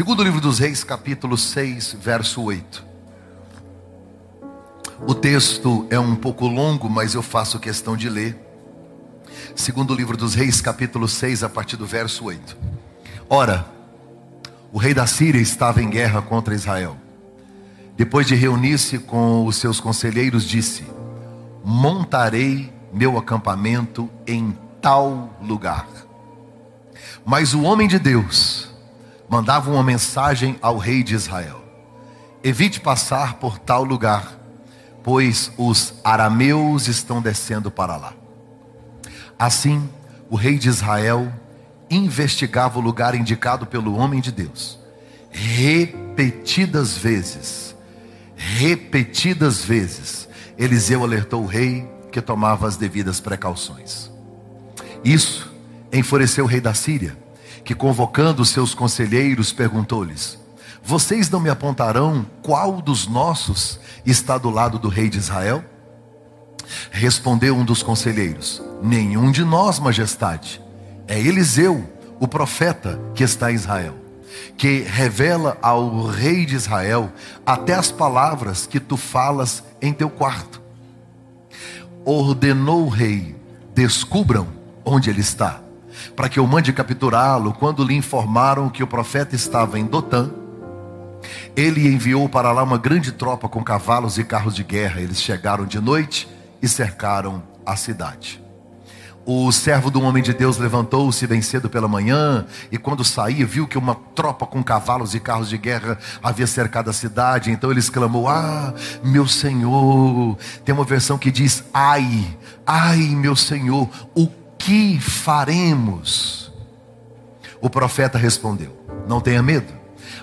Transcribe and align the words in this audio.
Segundo 0.00 0.24
livro 0.24 0.40
dos 0.40 0.58
Reis, 0.58 0.82
capítulo 0.82 1.36
6, 1.36 1.98
verso 2.00 2.40
8. 2.40 2.82
O 5.06 5.14
texto 5.14 5.86
é 5.90 6.00
um 6.00 6.16
pouco 6.16 6.46
longo, 6.46 6.88
mas 6.88 7.12
eu 7.12 7.22
faço 7.22 7.60
questão 7.60 7.94
de 7.94 8.08
ler. 8.08 8.34
Segundo 9.54 9.94
livro 9.94 10.16
dos 10.16 10.34
Reis, 10.34 10.62
capítulo 10.62 11.06
6, 11.06 11.44
a 11.44 11.50
partir 11.50 11.76
do 11.76 11.84
verso 11.84 12.24
8. 12.24 12.56
Ora, 13.28 13.66
o 14.72 14.78
rei 14.78 14.94
da 14.94 15.06
Síria 15.06 15.38
estava 15.38 15.82
em 15.82 15.90
guerra 15.90 16.22
contra 16.22 16.54
Israel. 16.54 16.96
Depois 17.94 18.26
de 18.26 18.34
reunir-se 18.34 19.00
com 19.00 19.44
os 19.44 19.56
seus 19.56 19.80
conselheiros, 19.80 20.44
disse: 20.44 20.82
Montarei 21.62 22.72
meu 22.90 23.18
acampamento 23.18 24.08
em 24.26 24.56
tal 24.80 25.38
lugar. 25.42 25.86
Mas 27.22 27.52
o 27.52 27.60
homem 27.60 27.86
de 27.86 27.98
Deus 27.98 28.69
mandava 29.30 29.70
uma 29.70 29.84
mensagem 29.84 30.58
ao 30.60 30.76
rei 30.76 31.04
de 31.04 31.14
Israel: 31.14 31.62
Evite 32.42 32.80
passar 32.80 33.34
por 33.34 33.58
tal 33.60 33.84
lugar, 33.84 34.36
pois 35.04 35.52
os 35.56 35.94
arameus 36.02 36.88
estão 36.88 37.22
descendo 37.22 37.70
para 37.70 37.96
lá. 37.96 38.12
Assim, 39.38 39.88
o 40.28 40.34
rei 40.34 40.58
de 40.58 40.68
Israel 40.68 41.32
investigava 41.88 42.78
o 42.78 42.82
lugar 42.82 43.14
indicado 43.14 43.64
pelo 43.64 43.94
homem 43.94 44.20
de 44.20 44.32
Deus. 44.32 44.78
Repetidas 45.30 46.98
vezes, 46.98 47.74
repetidas 48.34 49.64
vezes, 49.64 50.28
Eliseu 50.58 51.04
alertou 51.04 51.44
o 51.44 51.46
rei 51.46 51.88
que 52.10 52.20
tomava 52.20 52.66
as 52.66 52.76
devidas 52.76 53.20
precauções. 53.20 54.10
Isso 55.04 55.50
enfureceu 55.92 56.44
o 56.44 56.48
rei 56.48 56.60
da 56.60 56.74
Síria 56.74 57.16
que 57.70 57.74
convocando 57.76 58.44
seus 58.44 58.74
conselheiros 58.74 59.52
perguntou-lhes: 59.52 60.36
Vocês 60.82 61.30
não 61.30 61.38
me 61.38 61.48
apontarão 61.48 62.26
qual 62.42 62.82
dos 62.82 63.06
nossos 63.06 63.78
está 64.04 64.36
do 64.36 64.50
lado 64.50 64.76
do 64.76 64.88
rei 64.88 65.08
de 65.08 65.18
Israel? 65.18 65.64
Respondeu 66.90 67.56
um 67.56 67.64
dos 67.64 67.80
conselheiros: 67.80 68.60
Nenhum 68.82 69.30
de 69.30 69.44
nós, 69.44 69.78
majestade. 69.78 70.60
É 71.06 71.16
Eliseu, 71.16 71.88
o 72.18 72.26
profeta, 72.26 73.00
que 73.14 73.22
está 73.22 73.52
em 73.52 73.54
Israel, 73.54 73.94
que 74.58 74.80
revela 74.80 75.56
ao 75.62 76.06
rei 76.06 76.44
de 76.44 76.56
Israel 76.56 77.08
até 77.46 77.74
as 77.74 77.92
palavras 77.92 78.66
que 78.66 78.80
tu 78.80 78.96
falas 78.96 79.62
em 79.80 79.92
teu 79.92 80.10
quarto. 80.10 80.60
Ordenou 82.04 82.86
o 82.86 82.88
rei: 82.88 83.36
descubram 83.76 84.48
onde 84.84 85.08
ele 85.08 85.20
está 85.20 85.60
para 86.14 86.28
que 86.28 86.38
eu 86.38 86.46
mande 86.46 86.72
capturá-lo, 86.72 87.52
quando 87.52 87.84
lhe 87.84 87.94
informaram 87.94 88.68
que 88.68 88.82
o 88.82 88.86
profeta 88.86 89.34
estava 89.34 89.78
em 89.78 89.84
Dotã, 89.84 90.30
ele 91.56 91.86
enviou 91.86 92.28
para 92.28 92.52
lá 92.52 92.62
uma 92.62 92.78
grande 92.78 93.12
tropa 93.12 93.48
com 93.48 93.62
cavalos 93.62 94.18
e 94.18 94.24
carros 94.24 94.54
de 94.54 94.64
guerra. 94.64 95.00
Eles 95.00 95.20
chegaram 95.20 95.66
de 95.66 95.80
noite 95.80 96.28
e 96.62 96.68
cercaram 96.68 97.42
a 97.64 97.76
cidade. 97.76 98.40
O 99.26 99.52
servo 99.52 99.90
do 99.90 100.00
homem 100.02 100.22
de 100.22 100.32
Deus 100.32 100.56
levantou-se 100.56 101.24
bem 101.26 101.42
cedo 101.42 101.68
pela 101.68 101.86
manhã 101.86 102.46
e, 102.72 102.78
quando 102.78 103.04
saía, 103.04 103.46
viu 103.46 103.68
que 103.68 103.76
uma 103.76 103.94
tropa 103.94 104.46
com 104.46 104.62
cavalos 104.62 105.14
e 105.14 105.20
carros 105.20 105.50
de 105.50 105.58
guerra 105.58 105.98
havia 106.22 106.46
cercado 106.46 106.88
a 106.88 106.92
cidade. 106.92 107.50
Então 107.50 107.70
ele 107.70 107.80
exclamou: 107.80 108.28
Ah, 108.28 108.74
meu 109.04 109.28
senhor! 109.28 110.38
Tem 110.64 110.74
uma 110.74 110.84
versão 110.84 111.18
que 111.18 111.30
diz: 111.30 111.62
Ai, 111.72 112.36
ai, 112.66 112.98
meu 113.14 113.36
senhor, 113.36 113.88
o 114.14 114.26
que 114.60 115.00
faremos? 115.00 116.52
O 117.60 117.70
profeta 117.70 118.18
respondeu: 118.18 118.76
Não 119.08 119.20
tenha 119.20 119.42
medo, 119.42 119.72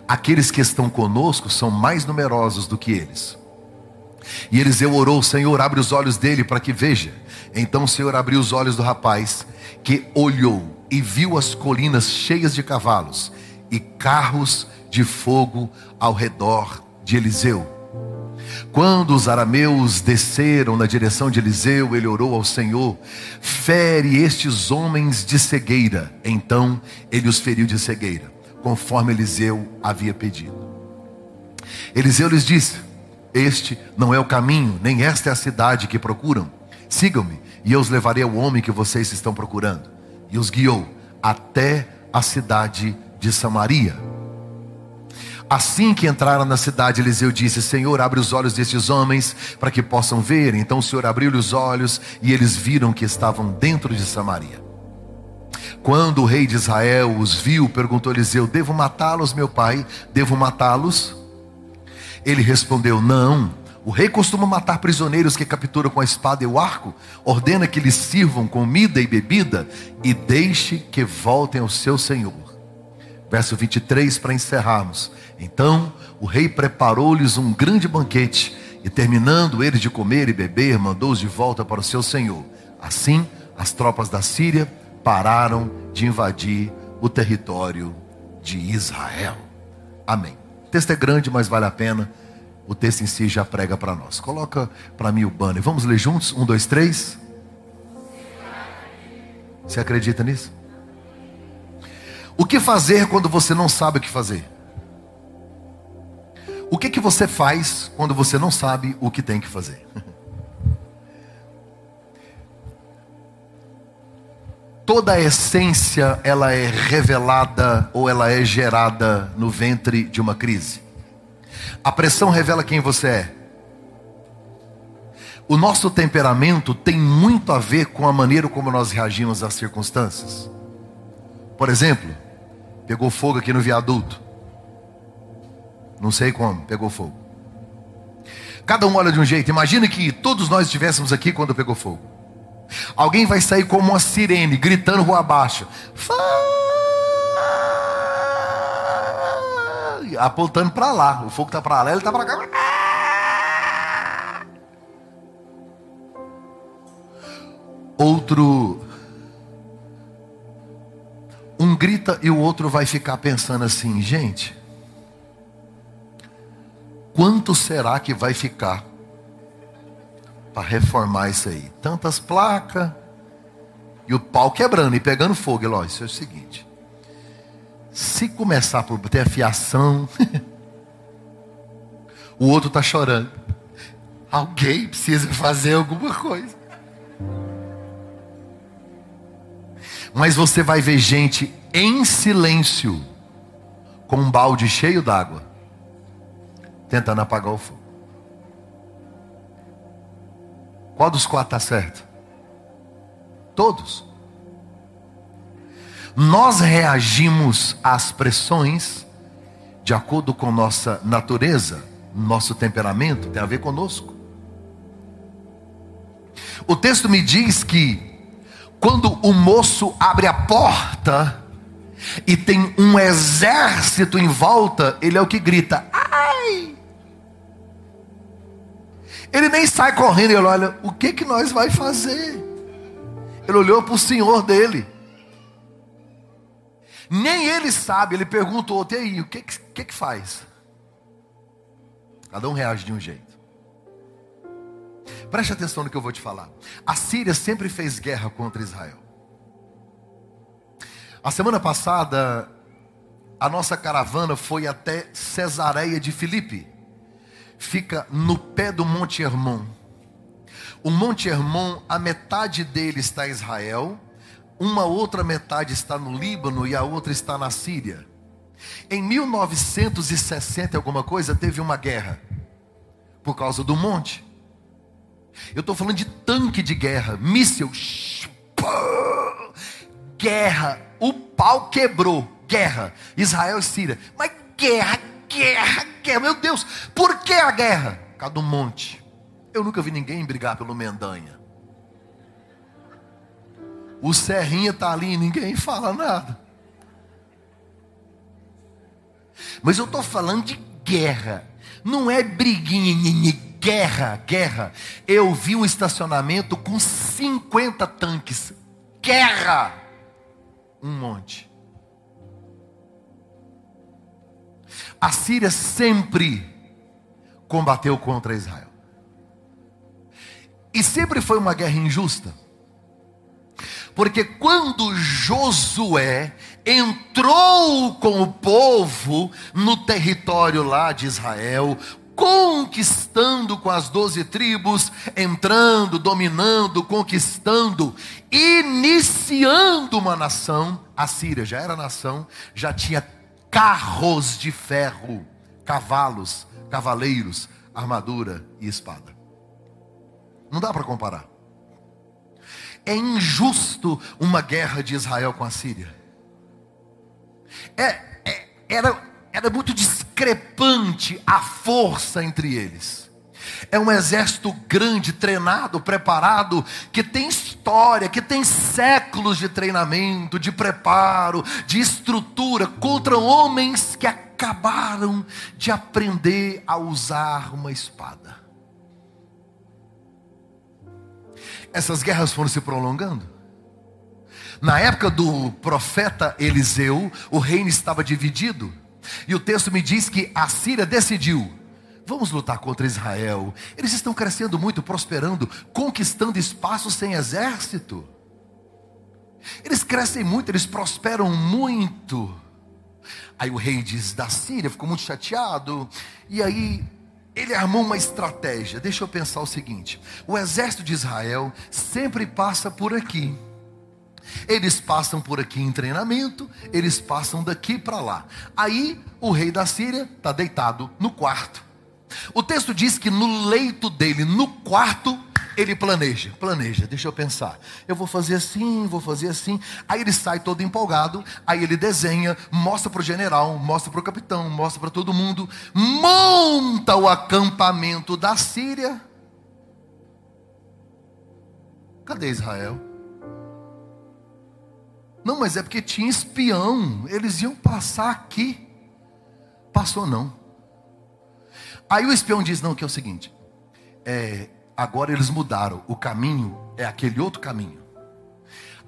aqueles 0.07 0.51
que 0.51 0.61
estão 0.61 0.89
conosco 0.89 1.49
são 1.49 1.71
mais 1.71 2.05
numerosos 2.05 2.67
do 2.67 2.77
que 2.77 2.91
eles. 2.91 3.37
E 4.51 4.61
Eliseu 4.61 4.93
orou: 4.93 5.21
Senhor, 5.23 5.59
abre 5.59 5.79
os 5.79 5.91
olhos 5.91 6.17
dele 6.17 6.43
para 6.43 6.59
que 6.59 6.71
veja. 6.71 7.11
Então 7.53 7.83
o 7.83 7.87
Senhor 7.87 8.15
abriu 8.15 8.39
os 8.39 8.53
olhos 8.53 8.75
do 8.75 8.83
rapaz, 8.83 9.45
que 9.83 10.05
olhou 10.13 10.85
e 10.91 11.01
viu 11.01 11.37
as 11.37 11.55
colinas 11.55 12.09
cheias 12.09 12.53
de 12.53 12.61
cavalos 12.61 13.31
e 13.71 13.79
carros 13.79 14.67
de 14.89 15.03
fogo 15.03 15.69
ao 15.99 16.13
redor 16.13 16.83
de 17.03 17.17
Eliseu. 17.17 17.67
Quando 18.71 19.15
os 19.15 19.27
arameus 19.27 20.01
desceram 20.01 20.77
na 20.77 20.85
direção 20.85 21.29
de 21.29 21.39
Eliseu, 21.39 21.95
ele 21.95 22.07
orou 22.07 22.33
ao 22.33 22.43
Senhor: 22.43 22.97
fere 23.41 24.17
estes 24.17 24.71
homens 24.71 25.25
de 25.25 25.39
cegueira. 25.39 26.11
Então 26.23 26.81
ele 27.11 27.27
os 27.27 27.39
feriu 27.39 27.65
de 27.65 27.79
cegueira, 27.79 28.31
conforme 28.61 29.13
Eliseu 29.13 29.67
havia 29.81 30.13
pedido. 30.13 30.55
Eliseu 31.95 32.29
lhes 32.29 32.45
disse: 32.45 32.77
Este 33.33 33.77
não 33.97 34.13
é 34.13 34.19
o 34.19 34.25
caminho, 34.25 34.79
nem 34.81 35.03
esta 35.03 35.29
é 35.29 35.33
a 35.33 35.35
cidade 35.35 35.87
que 35.87 35.99
procuram. 35.99 36.51
Sigam-me, 36.89 37.39
e 37.65 37.73
eu 37.73 37.79
os 37.79 37.89
levarei 37.89 38.23
ao 38.23 38.35
homem 38.35 38.61
que 38.61 38.71
vocês 38.71 39.11
estão 39.11 39.33
procurando. 39.33 39.89
E 40.31 40.37
os 40.37 40.49
guiou 40.49 40.87
até 41.21 41.87
a 42.11 42.21
cidade 42.21 42.95
de 43.19 43.31
Samaria. 43.31 43.95
Assim 45.49 45.93
que 45.93 46.07
entraram 46.07 46.43
na 46.43 46.57
cidade, 46.57 46.99
Eliseu 46.99 47.31
disse: 47.31 47.61
Senhor, 47.61 48.01
abre 48.01 48.19
os 48.19 48.33
olhos 48.33 48.53
destes 48.53 48.89
homens 48.89 49.35
para 49.59 49.71
que 49.71 49.81
possam 49.81 50.19
ver. 50.19 50.53
Então 50.53 50.79
o 50.79 50.83
Senhor 50.83 51.05
abriu-lhe 51.05 51.37
os 51.37 51.53
olhos 51.53 52.01
e 52.21 52.33
eles 52.33 52.55
viram 52.55 52.91
que 52.91 53.05
estavam 53.05 53.51
dentro 53.53 53.95
de 53.95 54.03
Samaria. 54.03 54.61
Quando 55.81 56.21
o 56.21 56.25
rei 56.25 56.45
de 56.45 56.55
Israel 56.55 57.17
os 57.17 57.35
viu, 57.35 57.69
perguntou 57.69 58.11
Eliseu: 58.11 58.45
Devo 58.45 58.73
matá-los, 58.73 59.33
meu 59.33 59.47
pai? 59.47 59.85
Devo 60.13 60.35
matá-los? 60.35 61.15
Ele 62.25 62.41
respondeu: 62.41 63.01
Não. 63.01 63.53
O 63.85 63.89
rei 63.89 64.09
costuma 64.09 64.45
matar 64.45 64.79
prisioneiros 64.79 65.37
que 65.37 65.45
captura 65.45 65.89
com 65.89 66.01
a 66.01 66.03
espada 66.03 66.43
e 66.43 66.47
o 66.47 66.59
arco, 66.59 66.93
ordena 67.23 67.65
que 67.65 67.79
lhes 67.79 67.95
sirvam 67.95 68.45
comida 68.45 68.99
e 68.99 69.07
bebida 69.07 69.65
e 70.03 70.13
deixe 70.13 70.77
que 70.77 71.05
voltem 71.05 71.61
ao 71.61 71.69
seu 71.69 71.97
senhor. 71.97 72.56
Verso 73.29 73.55
23 73.55 74.17
para 74.17 74.33
encerrarmos. 74.33 75.11
Então 75.39 75.91
o 76.19 76.25
rei 76.25 76.47
preparou-lhes 76.47 77.37
um 77.37 77.53
grande 77.53 77.87
banquete, 77.87 78.55
e 78.83 78.89
terminando 78.89 79.63
eles 79.63 79.81
de 79.81 79.89
comer 79.89 80.29
e 80.29 80.33
beber, 80.33 80.79
mandou-os 80.79 81.19
de 81.19 81.27
volta 81.27 81.65
para 81.65 81.79
o 81.79 81.83
seu 81.83 82.01
senhor. 82.01 82.43
Assim, 82.81 83.27
as 83.57 83.71
tropas 83.71 84.07
da 84.07 84.21
Síria 84.21 84.65
pararam 85.03 85.69
de 85.93 86.05
invadir 86.05 86.71
o 87.01 87.09
território 87.09 87.95
de 88.41 88.57
Israel. 88.57 89.35
Amém. 90.05 90.37
O 90.65 90.69
texto 90.69 90.91
é 90.91 90.95
grande, 90.95 91.29
mas 91.29 91.47
vale 91.47 91.65
a 91.65 91.71
pena. 91.71 92.11
O 92.67 92.75
texto 92.75 93.01
em 93.01 93.07
si 93.07 93.27
já 93.27 93.43
prega 93.43 93.77
para 93.77 93.95
nós. 93.95 94.19
Coloca 94.19 94.69
para 94.95 95.11
mim 95.11 95.25
o 95.25 95.29
banner. 95.29 95.61
Vamos 95.61 95.83
ler 95.85 95.97
juntos? 95.97 96.33
Um, 96.33 96.45
dois, 96.45 96.65
três. 96.65 97.17
Você 99.63 99.79
acredita 99.79 100.23
nisso? 100.23 100.56
O 102.37 102.45
que 102.45 102.59
fazer 102.59 103.07
quando 103.07 103.27
você 103.27 103.55
não 103.55 103.67
sabe 103.67 103.97
o 103.97 104.01
que 104.01 104.09
fazer? 104.09 104.45
O 106.69 106.77
que, 106.77 106.89
que 106.89 106.99
você 106.99 107.27
faz 107.27 107.89
quando 107.95 108.13
você 108.13 108.37
não 108.37 108.51
sabe 108.51 108.95
o 108.99 109.09
que 109.09 109.23
tem 109.23 109.39
que 109.39 109.47
fazer? 109.47 109.87
Toda 114.85 115.13
a 115.13 115.19
essência 115.19 116.19
ela 116.23 116.51
é 116.53 116.67
revelada 116.67 117.89
ou 117.93 118.07
ela 118.07 118.29
é 118.31 118.45
gerada 118.45 119.33
no 119.37 119.49
ventre 119.49 120.03
de 120.03 120.21
uma 120.21 120.35
crise. 120.35 120.81
A 121.83 121.91
pressão 121.91 122.29
revela 122.29 122.63
quem 122.63 122.79
você 122.79 123.07
é. 123.07 123.33
O 125.47 125.57
nosso 125.57 125.89
temperamento 125.89 126.75
tem 126.75 126.99
muito 126.99 127.51
a 127.53 127.59
ver 127.59 127.87
com 127.87 128.07
a 128.07 128.13
maneira 128.13 128.47
como 128.49 128.69
nós 128.69 128.91
reagimos 128.91 129.41
às 129.43 129.53
circunstâncias. 129.53 130.49
Por 131.57 131.69
exemplo, 131.69 132.26
pegou 132.87 133.09
fogo 133.09 133.37
aqui 133.37 133.51
no 133.51 133.59
viaduto. 133.59 134.19
Não 135.99 136.09
sei 136.09 136.31
como, 136.31 136.61
pegou 136.61 136.89
fogo. 136.89 137.13
Cada 138.65 138.87
um 138.87 138.95
olha 138.95 139.11
de 139.11 139.19
um 139.19 139.25
jeito. 139.25 139.49
Imagina 139.49 139.87
que 139.87 140.11
todos 140.11 140.49
nós 140.49 140.65
estivéssemos 140.65 141.11
aqui 141.13 141.31
quando 141.31 141.53
pegou 141.53 141.75
fogo. 141.75 141.99
Alguém 142.95 143.25
vai 143.25 143.39
sair 143.41 143.65
como 143.65 143.89
uma 143.89 143.99
sirene, 143.99 144.57
gritando 144.57 145.03
rua 145.03 145.19
abaixo. 145.19 145.67
Apontando 150.17 150.71
para 150.71 150.91
lá. 150.91 151.23
O 151.25 151.29
fogo 151.29 151.49
está 151.49 151.61
para 151.61 151.83
lá, 151.83 151.91
ele 151.91 151.99
está 151.99 152.11
para 152.11 152.25
cá. 152.25 152.37
Outro. 157.97 158.86
Grita 161.77 162.19
e 162.21 162.29
o 162.29 162.37
outro 162.37 162.69
vai 162.69 162.85
ficar 162.85 163.17
pensando 163.17 163.63
assim, 163.63 164.01
gente. 164.01 164.55
Quanto 167.13 167.55
será 167.55 167.99
que 167.99 168.13
vai 168.13 168.33
ficar 168.33 168.85
para 170.53 170.67
reformar 170.67 171.29
isso 171.29 171.49
aí? 171.49 171.71
Tantas 171.81 172.19
placas 172.19 172.91
e 174.07 174.13
o 174.13 174.19
pau 174.19 174.51
quebrando 174.51 174.95
e 174.95 174.99
pegando 174.99 175.35
fogo. 175.35 175.65
Eló, 175.65 175.83
isso 175.83 176.03
é 176.03 176.05
o 176.05 176.09
seguinte: 176.09 176.65
Se 177.91 178.29
começar 178.29 178.83
por 178.83 178.99
ter 179.09 179.21
afiação, 179.21 180.07
o 182.39 182.47
outro 182.47 182.67
está 182.67 182.81
chorando. 182.81 183.31
Alguém 184.31 184.87
precisa 184.87 185.27
fazer 185.33 185.73
alguma 185.73 186.13
coisa. 186.13 186.55
Mas 190.13 190.35
você 190.35 190.63
vai 190.63 190.81
ver 190.81 190.97
gente 190.97 191.53
em 191.77 192.03
silêncio, 192.03 193.03
com 194.07 194.17
um 194.17 194.31
balde 194.31 194.67
cheio 194.67 195.01
d'água, 195.01 195.43
tentando 196.89 197.21
apagar 197.21 197.53
o 197.53 197.57
fogo. 197.57 197.79
Qual 200.95 201.11
dos 201.11 201.27
quatro 201.27 201.55
está 201.55 201.59
certo? 201.59 202.03
Todos. 203.55 204.03
Nós 206.15 206.59
reagimos 206.59 207.77
às 207.83 208.11
pressões 208.11 209.05
de 209.83 209.93
acordo 209.93 210.33
com 210.33 210.51
nossa 210.51 210.99
natureza, 211.03 211.83
nosso 212.13 212.55
temperamento, 212.55 213.29
tem 213.29 213.41
a 213.41 213.45
ver 213.45 213.59
conosco. 213.59 214.15
O 216.65 216.75
texto 216.75 217.07
me 217.07 217.21
diz 217.21 217.63
que 217.63 218.19
quando 218.79 219.13
o 219.25 219.31
moço 219.31 219.95
abre 219.99 220.27
a 220.27 220.33
porta 220.33 221.46
e 222.25 222.37
tem 222.37 222.73
um 222.77 222.99
exército 222.99 224.17
em 224.17 224.27
volta, 224.27 224.97
ele 225.01 225.17
é 225.17 225.21
o 225.21 225.27
que 225.27 225.39
grita: 225.39 225.85
"Ai!" 225.91 226.75
Ele 229.31 229.49
nem 229.49 229.67
sai 229.67 229.95
correndo, 229.95 230.31
ele 230.31 230.45
olha: 230.45 230.77
"O 230.83 230.91
que 230.91 231.13
que 231.13 231.25
nós 231.25 231.51
vai 231.51 231.69
fazer?" 231.69 232.43
Ele 233.47 233.57
olhou 233.57 233.81
para 233.81 233.93
o 233.93 233.97
senhor 233.97 234.43
dele. 234.43 234.85
Nem 237.09 237.47
ele 237.47 237.71
sabe, 237.71 238.15
ele 238.15 238.27
outro, 238.73 238.97
e 238.97 238.99
aí, 238.99 239.21
o 239.21 239.25
que, 239.25 239.41
que, 239.41 239.85
que 239.85 239.93
faz? 239.93 240.41
Cada 242.29 242.49
um 242.49 242.53
reage 242.53 242.85
de 242.85 242.91
um 242.91 242.99
jeito. 242.99 243.37
Preste 245.31 245.53
atenção 245.53 245.83
no 245.83 245.89
que 245.89 245.95
eu 245.95 246.01
vou 246.01 246.11
te 246.11 246.19
falar. 246.19 246.49
A 246.85 246.95
Síria 246.95 247.33
sempre 247.33 247.69
fez 247.69 247.99
guerra 247.99 248.29
contra 248.29 248.61
Israel. 248.61 249.06
A 251.23 251.31
semana 251.31 251.59
passada, 251.59 252.49
a 253.39 253.49
nossa 253.49 253.75
caravana 253.75 254.35
foi 254.35 254.67
até 254.67 255.07
Cesareia 255.13 255.99
de 255.99 256.11
Filipe. 256.11 256.67
Fica 257.57 258.05
no 258.11 258.37
pé 258.37 258.71
do 258.71 258.85
Monte 258.85 259.23
Hermon. 259.23 259.65
O 260.83 260.91
Monte 260.91 261.27
Hermon, 261.27 261.81
a 261.89 261.97
metade 261.97 262.63
dele 262.63 262.99
está 262.99 263.27
em 263.27 263.31
Israel 263.31 263.99
uma 264.59 264.85
outra 264.85 265.23
metade 265.23 265.73
está 265.73 265.97
no 265.97 266.17
Líbano 266.17 266.65
e 266.65 266.75
a 266.75 266.81
outra 266.81 267.11
está 267.11 267.37
na 267.37 267.49
Síria. 267.51 268.05
Em 268.89 269.01
1960 269.03 270.75
alguma 270.75 271.03
coisa 271.03 271.35
teve 271.35 271.61
uma 271.61 271.77
guerra 271.77 272.19
por 273.23 273.35
causa 273.35 273.63
do 273.63 273.75
monte. 273.75 274.25
Eu 275.53 275.59
estou 275.59 275.75
falando 275.75 275.95
de 275.95 276.05
tanque 276.05 276.63
de 276.63 276.73
guerra, 276.73 277.17
míssil, 277.17 277.71
guerra, 280.17 280.81
o 280.99 281.13
pau 281.13 281.69
quebrou, 281.69 282.27
guerra, 282.47 282.93
Israel 283.15 283.59
e 283.59 283.63
Síria. 283.63 283.99
Mas 284.17 284.31
guerra, 284.57 284.99
guerra, 285.29 285.85
guerra, 286.03 286.19
meu 286.19 286.35
Deus, 286.35 286.65
por 286.95 287.19
que 287.19 287.33
a 287.33 287.51
guerra? 287.51 287.99
Por 288.13 288.19
causa 288.19 288.33
do 288.33 288.41
monte. 288.41 289.03
Eu 289.53 289.63
nunca 289.63 289.81
vi 289.81 289.91
ninguém 289.91 290.25
brigar 290.25 290.55
pelo 290.55 290.73
Mendanha. 290.73 291.37
O 294.01 294.13
Serrinha 294.13 294.71
está 294.71 294.91
ali 294.91 295.13
e 295.13 295.17
ninguém 295.17 295.55
fala 295.55 295.91
nada. 295.91 296.39
Mas 299.61 299.77
eu 299.77 299.85
estou 299.85 300.03
falando 300.03 300.45
de 300.45 300.55
guerra. 300.83 301.47
Não 301.83 302.09
é 302.09 302.21
briguinha, 302.21 303.33
guerra, 303.59 304.21
guerra. 304.25 304.71
Eu 305.07 305.33
vi 305.33 305.55
um 305.55 305.65
estacionamento 305.65 306.55
com 306.55 306.79
50 306.79 307.85
tanques. 307.87 308.53
Guerra! 309.01 309.86
Um 310.81 310.91
monte. 310.91 311.49
A 314.99 315.11
Síria 315.11 315.51
sempre 315.51 316.45
combateu 317.47 317.97
contra 317.97 318.35
Israel. 318.35 318.67
E 320.73 320.83
sempre 320.83 321.21
foi 321.21 321.37
uma 321.37 321.53
guerra 321.53 321.77
injusta. 321.77 322.33
Porque 323.95 324.23
quando 324.23 324.93
Josué 324.95 326.35
entrou 326.63 327.95
com 327.95 328.21
o 328.21 328.31
povo 328.31 329.31
no 329.55 329.75
território 329.85 330.61
lá 330.61 330.91
de 330.91 331.07
Israel, 331.07 331.75
conquistando 332.17 333.55
com 333.59 333.69
as 333.69 333.89
doze 333.89 334.23
tribos, 334.23 334.91
entrando, 335.15 335.99
dominando, 335.99 336.83
conquistando, 336.83 337.95
iniciando 338.31 339.99
uma 339.99 340.15
nação, 340.15 340.83
a 340.97 341.05
Síria 341.05 341.45
já 341.45 341.59
era 341.59 341.75
nação, 341.75 342.25
já 342.55 342.73
tinha 342.73 343.07
carros 343.51 344.35
de 344.39 344.51
ferro, 344.51 345.23
cavalos, 345.63 346.47
cavaleiros, 346.71 347.47
armadura 347.73 348.43
e 348.59 348.67
espada. 348.67 349.15
Não 350.51 350.59
dá 350.59 350.73
para 350.73 350.83
comparar. 350.83 351.25
É 352.83 352.95
injusto 352.95 354.01
uma 354.19 354.41
guerra 354.41 354.81
de 354.81 354.95
Israel 354.95 355.33
com 355.33 355.43
a 355.43 355.51
Síria. 355.51 355.95
É, 357.75 357.89
é, 358.25 358.49
era, 358.67 359.03
era 359.31 359.51
muito 359.51 359.71
discrepante 360.17 361.21
a 361.27 361.39
força 361.39 362.23
entre 362.23 362.55
eles. 362.55 363.07
É 363.71 363.77
um 363.77 363.91
exército 363.91 364.51
grande, 364.67 365.13
treinado, 365.13 365.79
preparado, 365.79 366.65
que 366.91 367.03
tem 367.03 367.27
história, 367.27 368.09
que 368.09 368.21
tem 368.21 368.43
séculos 368.43 369.37
de 369.37 369.47
treinamento, 369.47 370.39
de 370.39 370.51
preparo, 370.51 371.43
de 371.67 371.79
estrutura, 371.79 372.65
contra 372.65 373.17
homens 373.17 373.95
que 373.95 374.07
acabaram 374.07 375.23
de 375.55 375.71
aprender 375.71 376.63
a 376.65 376.77
usar 376.77 377.53
uma 377.53 377.71
espada. 377.71 378.47
essas 381.73 382.01
guerras 382.01 382.33
foram 382.33 382.49
se 382.49 382.59
prolongando. 382.59 383.29
Na 384.59 384.79
época 384.79 385.11
do 385.11 385.51
profeta 385.61 386.35
Eliseu, 386.39 387.11
o 387.29 387.37
reino 387.37 387.69
estava 387.69 388.03
dividido. 388.03 388.73
E 389.27 389.35
o 389.35 389.39
texto 389.39 389.71
me 389.71 389.81
diz 389.81 390.09
que 390.09 390.31
a 390.33 390.47
Síria 390.47 390.85
decidiu: 390.85 391.51
vamos 392.05 392.31
lutar 392.31 392.59
contra 392.59 392.87
Israel. 392.87 393.53
Eles 393.77 393.93
estão 393.93 394.13
crescendo 394.13 394.57
muito, 394.57 394.81
prosperando, 394.81 395.47
conquistando 395.73 396.39
espaços 396.39 396.93
sem 396.93 397.13
exército. 397.13 398.07
Eles 399.63 399.83
crescem 399.83 400.23
muito, 400.23 400.49
eles 400.49 400.65
prosperam 400.65 401.29
muito. 401.29 402.33
Aí 403.37 403.49
o 403.49 403.55
rei 403.55 403.83
diz 403.83 404.13
da 404.13 404.29
Síria, 404.29 404.69
ficou 404.69 404.87
muito 404.87 405.01
chateado. 405.01 405.87
E 406.29 406.41
aí 406.41 406.83
ele 407.35 407.53
armou 407.53 407.83
uma 407.83 407.97
estratégia. 407.97 408.79
Deixa 408.79 409.03
eu 409.03 409.07
pensar 409.07 409.41
o 409.41 409.45
seguinte: 409.45 410.01
o 410.25 410.37
exército 410.37 410.83
de 410.83 410.93
Israel 410.93 411.53
sempre 411.69 412.25
passa 412.25 412.71
por 412.71 412.93
aqui. 412.93 413.37
Eles 414.47 414.79
passam 414.79 415.21
por 415.21 415.39
aqui 415.39 415.61
em 415.61 415.71
treinamento, 415.71 416.49
eles 416.71 416.99
passam 416.99 417.43
daqui 417.43 417.77
para 417.77 417.99
lá. 417.99 418.25
Aí 418.55 418.99
o 419.19 419.31
rei 419.31 419.51
da 419.51 419.65
Síria 419.65 420.09
está 420.17 420.31
deitado 420.31 420.89
no 420.99 421.11
quarto. 421.11 421.63
O 422.33 422.41
texto 422.41 422.73
diz 422.73 422.97
que 422.97 423.09
no 423.09 423.47
leito 423.47 423.89
dele, 423.89 424.23
no 424.23 424.47
quarto, 424.47 425.17
ele 425.57 425.75
planeja, 425.75 426.31
planeja, 426.39 426.85
deixa 426.85 427.07
eu 427.07 427.13
pensar. 427.13 427.59
Eu 427.87 427.95
vou 427.95 428.05
fazer 428.05 428.35
assim, 428.35 428.85
vou 428.87 429.01
fazer 429.01 429.29
assim. 429.29 429.59
Aí 429.87 430.01
ele 430.01 430.13
sai 430.13 430.39
todo 430.39 430.61
empolgado, 430.61 431.23
aí 431.45 431.63
ele 431.63 431.75
desenha, 431.75 432.37
mostra 432.51 432.89
para 432.91 432.99
o 432.99 433.03
general, 433.03 433.57
mostra 433.57 433.91
para 433.91 433.99
o 433.99 434.03
capitão, 434.03 434.49
mostra 434.49 434.79
para 434.79 434.91
todo 434.91 435.13
mundo, 435.13 435.49
monta 435.73 436.95
o 436.95 437.09
acampamento 437.09 438.15
da 438.15 438.37
Síria. 438.37 439.01
Cadê 442.05 442.29
Israel? 442.29 442.86
Não, 445.27 445.39
mas 445.39 445.57
é 445.57 445.61
porque 445.61 445.81
tinha 445.81 446.09
espião, 446.09 447.05
eles 447.07 447.41
iam 447.41 447.53
passar 447.53 448.09
aqui. 448.09 448.67
Passou 449.73 450.07
não. 450.07 450.33
Aí 451.89 452.05
o 452.05 452.13
espião 452.13 452.41
diz: 452.41 452.61
não, 452.61 452.73
que 452.73 452.83
é 452.83 452.87
o 452.87 452.89
seguinte, 452.89 453.31
é, 454.05 454.49
Agora 454.77 455.11
eles 455.11 455.31
mudaram. 455.31 455.83
O 455.87 455.95
caminho 455.95 456.55
é 456.77 456.85
aquele 456.85 457.19
outro 457.19 457.41
caminho. 457.41 457.79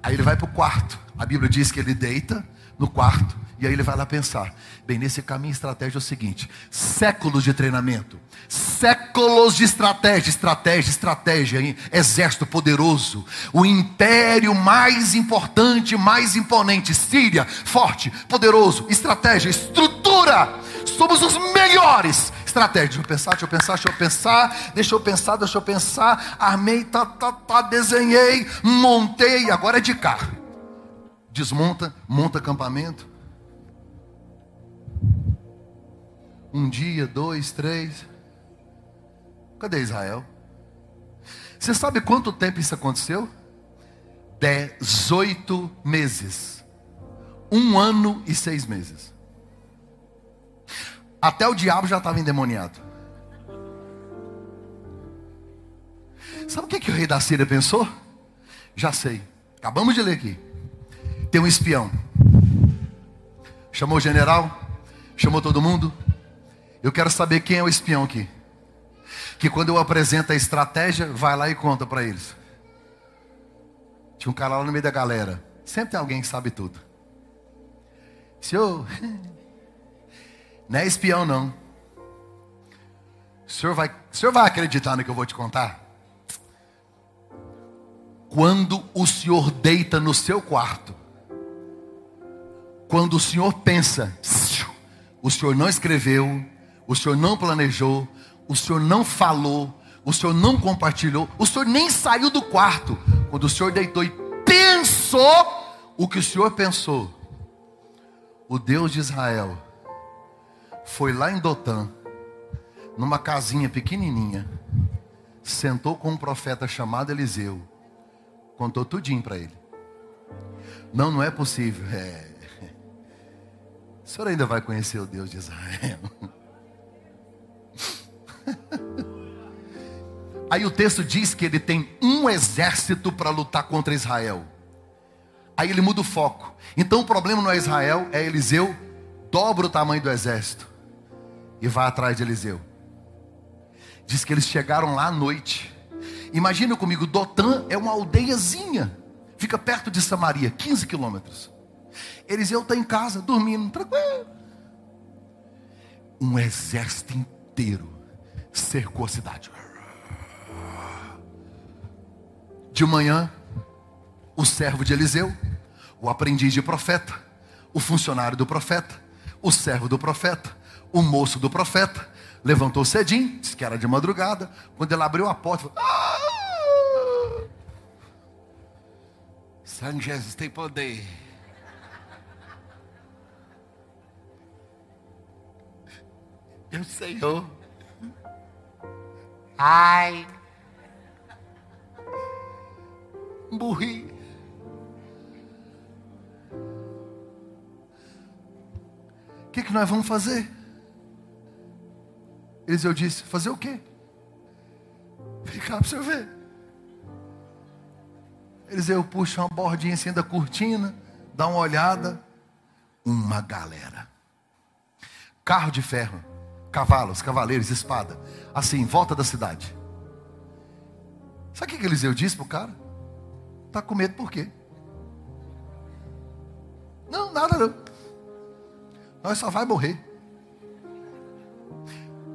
Aí 0.00 0.14
ele 0.14 0.22
vai 0.22 0.36
para 0.36 0.44
o 0.44 0.52
quarto. 0.52 0.96
A 1.18 1.26
Bíblia 1.26 1.50
diz 1.50 1.72
que 1.72 1.80
ele 1.80 1.94
deita 1.94 2.46
no 2.78 2.88
quarto 2.88 3.36
E 3.60 3.66
aí 3.66 3.72
ele 3.74 3.82
vai 3.82 3.94
lá 3.94 4.06
pensar: 4.06 4.54
bem, 4.86 4.98
nesse 4.98 5.20
caminho 5.20 5.52
estratégia 5.52 5.98
é 5.98 6.00
o 6.00 6.02
seguinte: 6.02 6.48
séculos 6.70 7.44
de 7.44 7.52
treinamento, 7.52 8.18
séculos 8.48 9.54
de 9.54 9.64
estratégia, 9.64 10.30
estratégia, 10.30 10.90
estratégia, 10.90 11.60
hein? 11.60 11.76
exército 11.92 12.46
poderoso, 12.46 13.24
o 13.52 13.66
império 13.66 14.54
mais 14.54 15.14
importante, 15.14 15.94
mais 15.96 16.36
imponente, 16.36 16.94
Síria, 16.94 17.44
forte, 17.44 18.10
poderoso, 18.28 18.86
estratégia, 18.88 19.50
estrutura, 19.50 20.58
somos 20.86 21.22
os 21.22 21.36
melhores. 21.52 22.32
Estratégia, 22.46 22.88
deixa 22.88 23.00
eu 23.00 23.06
pensar, 23.06 23.30
deixa 23.30 23.44
eu 23.44 23.48
pensar, 23.48 23.74
deixa 23.74 23.88
eu 23.88 23.92
pensar, 23.92 24.72
deixa 24.74 24.94
eu 24.94 25.00
pensar, 25.00 25.36
deixa 25.36 25.58
eu 25.58 25.62
pensar, 25.62 26.36
armei, 26.38 26.82
tá, 26.82 27.06
tá, 27.06 27.30
tá, 27.30 27.62
desenhei, 27.62 28.48
montei, 28.62 29.50
agora 29.50 29.78
é 29.78 29.80
de 29.80 29.94
cá. 29.94 30.18
Desmonta, 31.30 31.94
monta 32.08 32.38
acampamento, 32.38 33.09
Um 36.52 36.68
dia, 36.68 37.06
dois, 37.06 37.52
três. 37.52 38.06
Cadê 39.58 39.80
Israel? 39.80 40.24
Você 41.58 41.74
sabe 41.74 42.00
quanto 42.00 42.32
tempo 42.32 42.58
isso 42.58 42.74
aconteceu? 42.74 43.28
Dezoito 44.40 45.70
meses. 45.84 46.64
Um 47.52 47.78
ano 47.78 48.22
e 48.26 48.34
seis 48.34 48.64
meses. 48.66 49.12
Até 51.20 51.46
o 51.46 51.54
diabo 51.54 51.86
já 51.86 51.98
estava 51.98 52.18
endemoniado. 52.18 52.80
Sabe 56.48 56.64
o 56.64 56.68
que, 56.68 56.80
que 56.80 56.90
o 56.90 56.94
rei 56.94 57.06
da 57.06 57.20
Síria 57.20 57.46
pensou? 57.46 57.86
Já 58.74 58.92
sei. 58.92 59.22
Acabamos 59.58 59.94
de 59.94 60.02
ler 60.02 60.14
aqui. 60.14 60.38
Tem 61.30 61.40
um 61.40 61.46
espião. 61.46 61.90
Chamou 63.70 63.98
o 63.98 64.00
general, 64.00 64.60
chamou 65.16 65.40
todo 65.40 65.62
mundo, 65.62 65.92
eu 66.82 66.90
quero 66.90 67.10
saber 67.10 67.40
quem 67.40 67.58
é 67.58 67.62
o 67.62 67.68
espião 67.68 68.04
aqui. 68.04 68.28
Que 69.38 69.50
quando 69.50 69.70
eu 69.70 69.78
apresento 69.78 70.32
a 70.32 70.36
estratégia, 70.36 71.06
vai 71.06 71.36
lá 71.36 71.48
e 71.48 71.54
conta 71.54 71.86
para 71.86 72.02
eles. 72.02 72.34
Tinha 74.18 74.30
um 74.30 74.34
cara 74.34 74.58
lá 74.58 74.64
no 74.64 74.72
meio 74.72 74.82
da 74.82 74.90
galera. 74.90 75.42
Sempre 75.64 75.92
tem 75.92 76.00
alguém 76.00 76.20
que 76.20 76.26
sabe 76.26 76.50
tudo. 76.50 76.78
Senhor, 78.40 78.86
não 80.68 80.78
é 80.78 80.86
espião 80.86 81.26
não. 81.26 81.54
O 83.46 83.52
senhor 83.52 83.74
vai, 83.74 83.88
o 83.88 84.16
senhor 84.16 84.32
vai 84.32 84.46
acreditar 84.46 84.96
no 84.96 85.04
que 85.04 85.10
eu 85.10 85.14
vou 85.14 85.26
te 85.26 85.34
contar? 85.34 85.80
Quando 88.28 88.84
o 88.94 89.06
senhor 89.06 89.50
deita 89.50 89.98
no 89.98 90.14
seu 90.14 90.40
quarto, 90.40 90.94
quando 92.88 93.14
o 93.14 93.20
senhor 93.20 93.54
pensa, 93.54 94.16
o 95.20 95.30
senhor 95.30 95.56
não 95.56 95.68
escreveu, 95.68 96.44
o 96.90 96.96
senhor 96.96 97.16
não 97.16 97.36
planejou, 97.36 98.08
o 98.48 98.56
senhor 98.56 98.80
não 98.80 99.04
falou, 99.04 99.72
o 100.04 100.12
senhor 100.12 100.34
não 100.34 100.60
compartilhou, 100.60 101.28
o 101.38 101.46
senhor 101.46 101.64
nem 101.64 101.88
saiu 101.88 102.30
do 102.30 102.42
quarto. 102.42 102.98
Quando 103.30 103.44
o 103.44 103.48
senhor 103.48 103.70
deitou 103.70 104.02
e 104.02 104.10
pensou 104.44 105.32
o 105.96 106.08
que 106.08 106.18
o 106.18 106.22
senhor 106.22 106.50
pensou, 106.50 107.08
o 108.48 108.58
Deus 108.58 108.90
de 108.90 108.98
Israel 108.98 109.56
foi 110.84 111.12
lá 111.12 111.30
em 111.30 111.38
Dotã, 111.38 111.88
numa 112.98 113.20
casinha 113.20 113.68
pequenininha, 113.68 114.50
sentou 115.44 115.94
com 115.94 116.10
um 116.10 116.16
profeta 116.16 116.66
chamado 116.66 117.12
Eliseu, 117.12 117.62
contou 118.56 118.84
tudinho 118.84 119.22
para 119.22 119.38
ele. 119.38 119.56
Não, 120.92 121.12
não 121.12 121.22
é 121.22 121.30
possível. 121.30 121.86
É. 121.96 122.30
O 124.04 124.12
senhor 124.12 124.26
ainda 124.26 124.44
vai 124.44 124.60
conhecer 124.60 124.98
o 124.98 125.06
Deus 125.06 125.30
de 125.30 125.36
Israel. 125.36 126.00
Aí 130.50 130.66
o 130.66 130.70
texto 130.70 131.04
diz 131.04 131.32
que 131.32 131.44
ele 131.44 131.60
tem 131.60 131.88
um 132.02 132.28
exército 132.28 133.12
para 133.12 133.30
lutar 133.30 133.68
contra 133.68 133.94
Israel. 133.94 134.44
Aí 135.56 135.70
ele 135.70 135.80
muda 135.80 136.00
o 136.00 136.04
foco. 136.04 136.54
Então 136.76 137.00
o 137.00 137.04
problema 137.04 137.40
não 137.40 137.50
é 137.50 137.56
Israel, 137.56 138.08
é 138.10 138.24
Eliseu. 138.24 138.74
Dobra 139.30 139.66
o 139.66 139.70
tamanho 139.70 140.02
do 140.02 140.10
exército 140.10 140.68
e 141.60 141.68
vai 141.68 141.86
atrás 141.86 142.16
de 142.16 142.24
Eliseu. 142.24 142.60
Diz 144.06 144.24
que 144.24 144.32
eles 144.32 144.44
chegaram 144.44 144.94
lá 144.96 145.06
à 145.06 145.12
noite. 145.12 145.72
Imagina 146.32 146.76
comigo, 146.76 147.06
Dotã 147.06 147.64
é 147.68 147.76
uma 147.76 147.92
aldeiazinha, 147.92 148.96
fica 149.36 149.56
perto 149.58 149.90
de 149.90 150.00
Samaria, 150.00 150.50
15 150.50 150.86
quilômetros. 150.86 151.50
Eliseu 152.28 152.62
está 152.62 152.74
em 152.74 152.82
casa, 152.82 153.20
dormindo, 153.20 153.70
tranquilo. 153.70 154.26
Um 156.20 156.38
exército 156.38 157.16
inteiro 157.16 157.99
cercou 158.52 159.04
a 159.04 159.08
cidade. 159.08 159.50
De 162.72 162.84
manhã, 162.84 163.30
o 164.36 164.44
servo 164.44 164.84
de 164.84 164.92
Eliseu, 164.92 165.32
o 166.00 166.08
aprendiz 166.08 166.52
de 166.52 166.62
profeta, 166.62 167.14
o 167.72 167.80
funcionário 167.80 168.36
do 168.36 168.46
profeta, 168.46 169.00
o 169.42 169.50
servo 169.50 169.88
do 169.88 169.98
profeta, 169.98 170.56
o 170.92 171.02
moço 171.02 171.38
do 171.38 171.50
profeta, 171.50 172.08
levantou 172.42 172.84
cedinho, 172.84 173.38
disse 173.40 173.56
que 173.56 173.64
era 173.64 173.76
de 173.76 173.86
madrugada. 173.86 174.50
Quando 174.76 174.92
ele 174.92 175.02
abriu 175.02 175.28
a 175.28 175.34
porta, 175.34 175.68
falou, 175.68 175.78
ah! 175.78 176.10
Jesus 180.00 180.34
tem 180.34 180.50
poder. 180.50 181.06
Eu, 186.70 186.84
Senhor, 186.84 187.50
Ai. 189.62 190.26
Morri. 193.50 194.10
O 199.44 199.50
que, 199.52 199.62
que 199.62 199.70
nós 199.70 199.86
vamos 199.86 200.08
fazer? 200.08 200.50
Eliseu 202.66 202.94
disse: 202.94 203.22
Fazer 203.22 203.50
o 203.50 203.56
quê? 203.58 203.78
Ficar 205.44 205.76
para 205.76 205.86
você 205.86 206.00
ver. 206.00 206.26
Eliseu 208.70 209.04
puxa 209.04 209.42
uma 209.42 209.48
bordinha 209.48 209.92
assim 209.92 210.10
da 210.10 210.22
cortina, 210.22 210.94
dá 211.34 211.46
uma 211.46 211.58
olhada. 211.58 212.18
Uma 213.04 213.42
galera. 213.42 214.08
Carro 215.44 215.70
de 215.70 215.82
ferro 215.82 216.29
cavalos, 216.70 217.22
cavaleiros, 217.22 217.70
espada, 217.70 218.18
assim, 218.54 218.80
em 218.80 218.84
volta 218.84 219.14
da 219.14 219.24
cidade. 219.24 219.76
Sabe 221.52 221.74
o 221.74 221.78
que 221.78 221.84
Eliseu 221.84 222.14
disse 222.14 222.36
para 222.36 222.44
o 222.44 222.48
cara? 222.48 222.76
Está 223.66 223.82
com 223.82 223.94
medo 223.94 224.14
por 224.14 224.30
quê? 224.30 224.50
Não, 227.10 227.32
nada 227.32 227.58
não. 227.58 227.74
Nós 229.22 229.38
só 229.38 229.50
vai 229.50 229.64
morrer. 229.64 229.98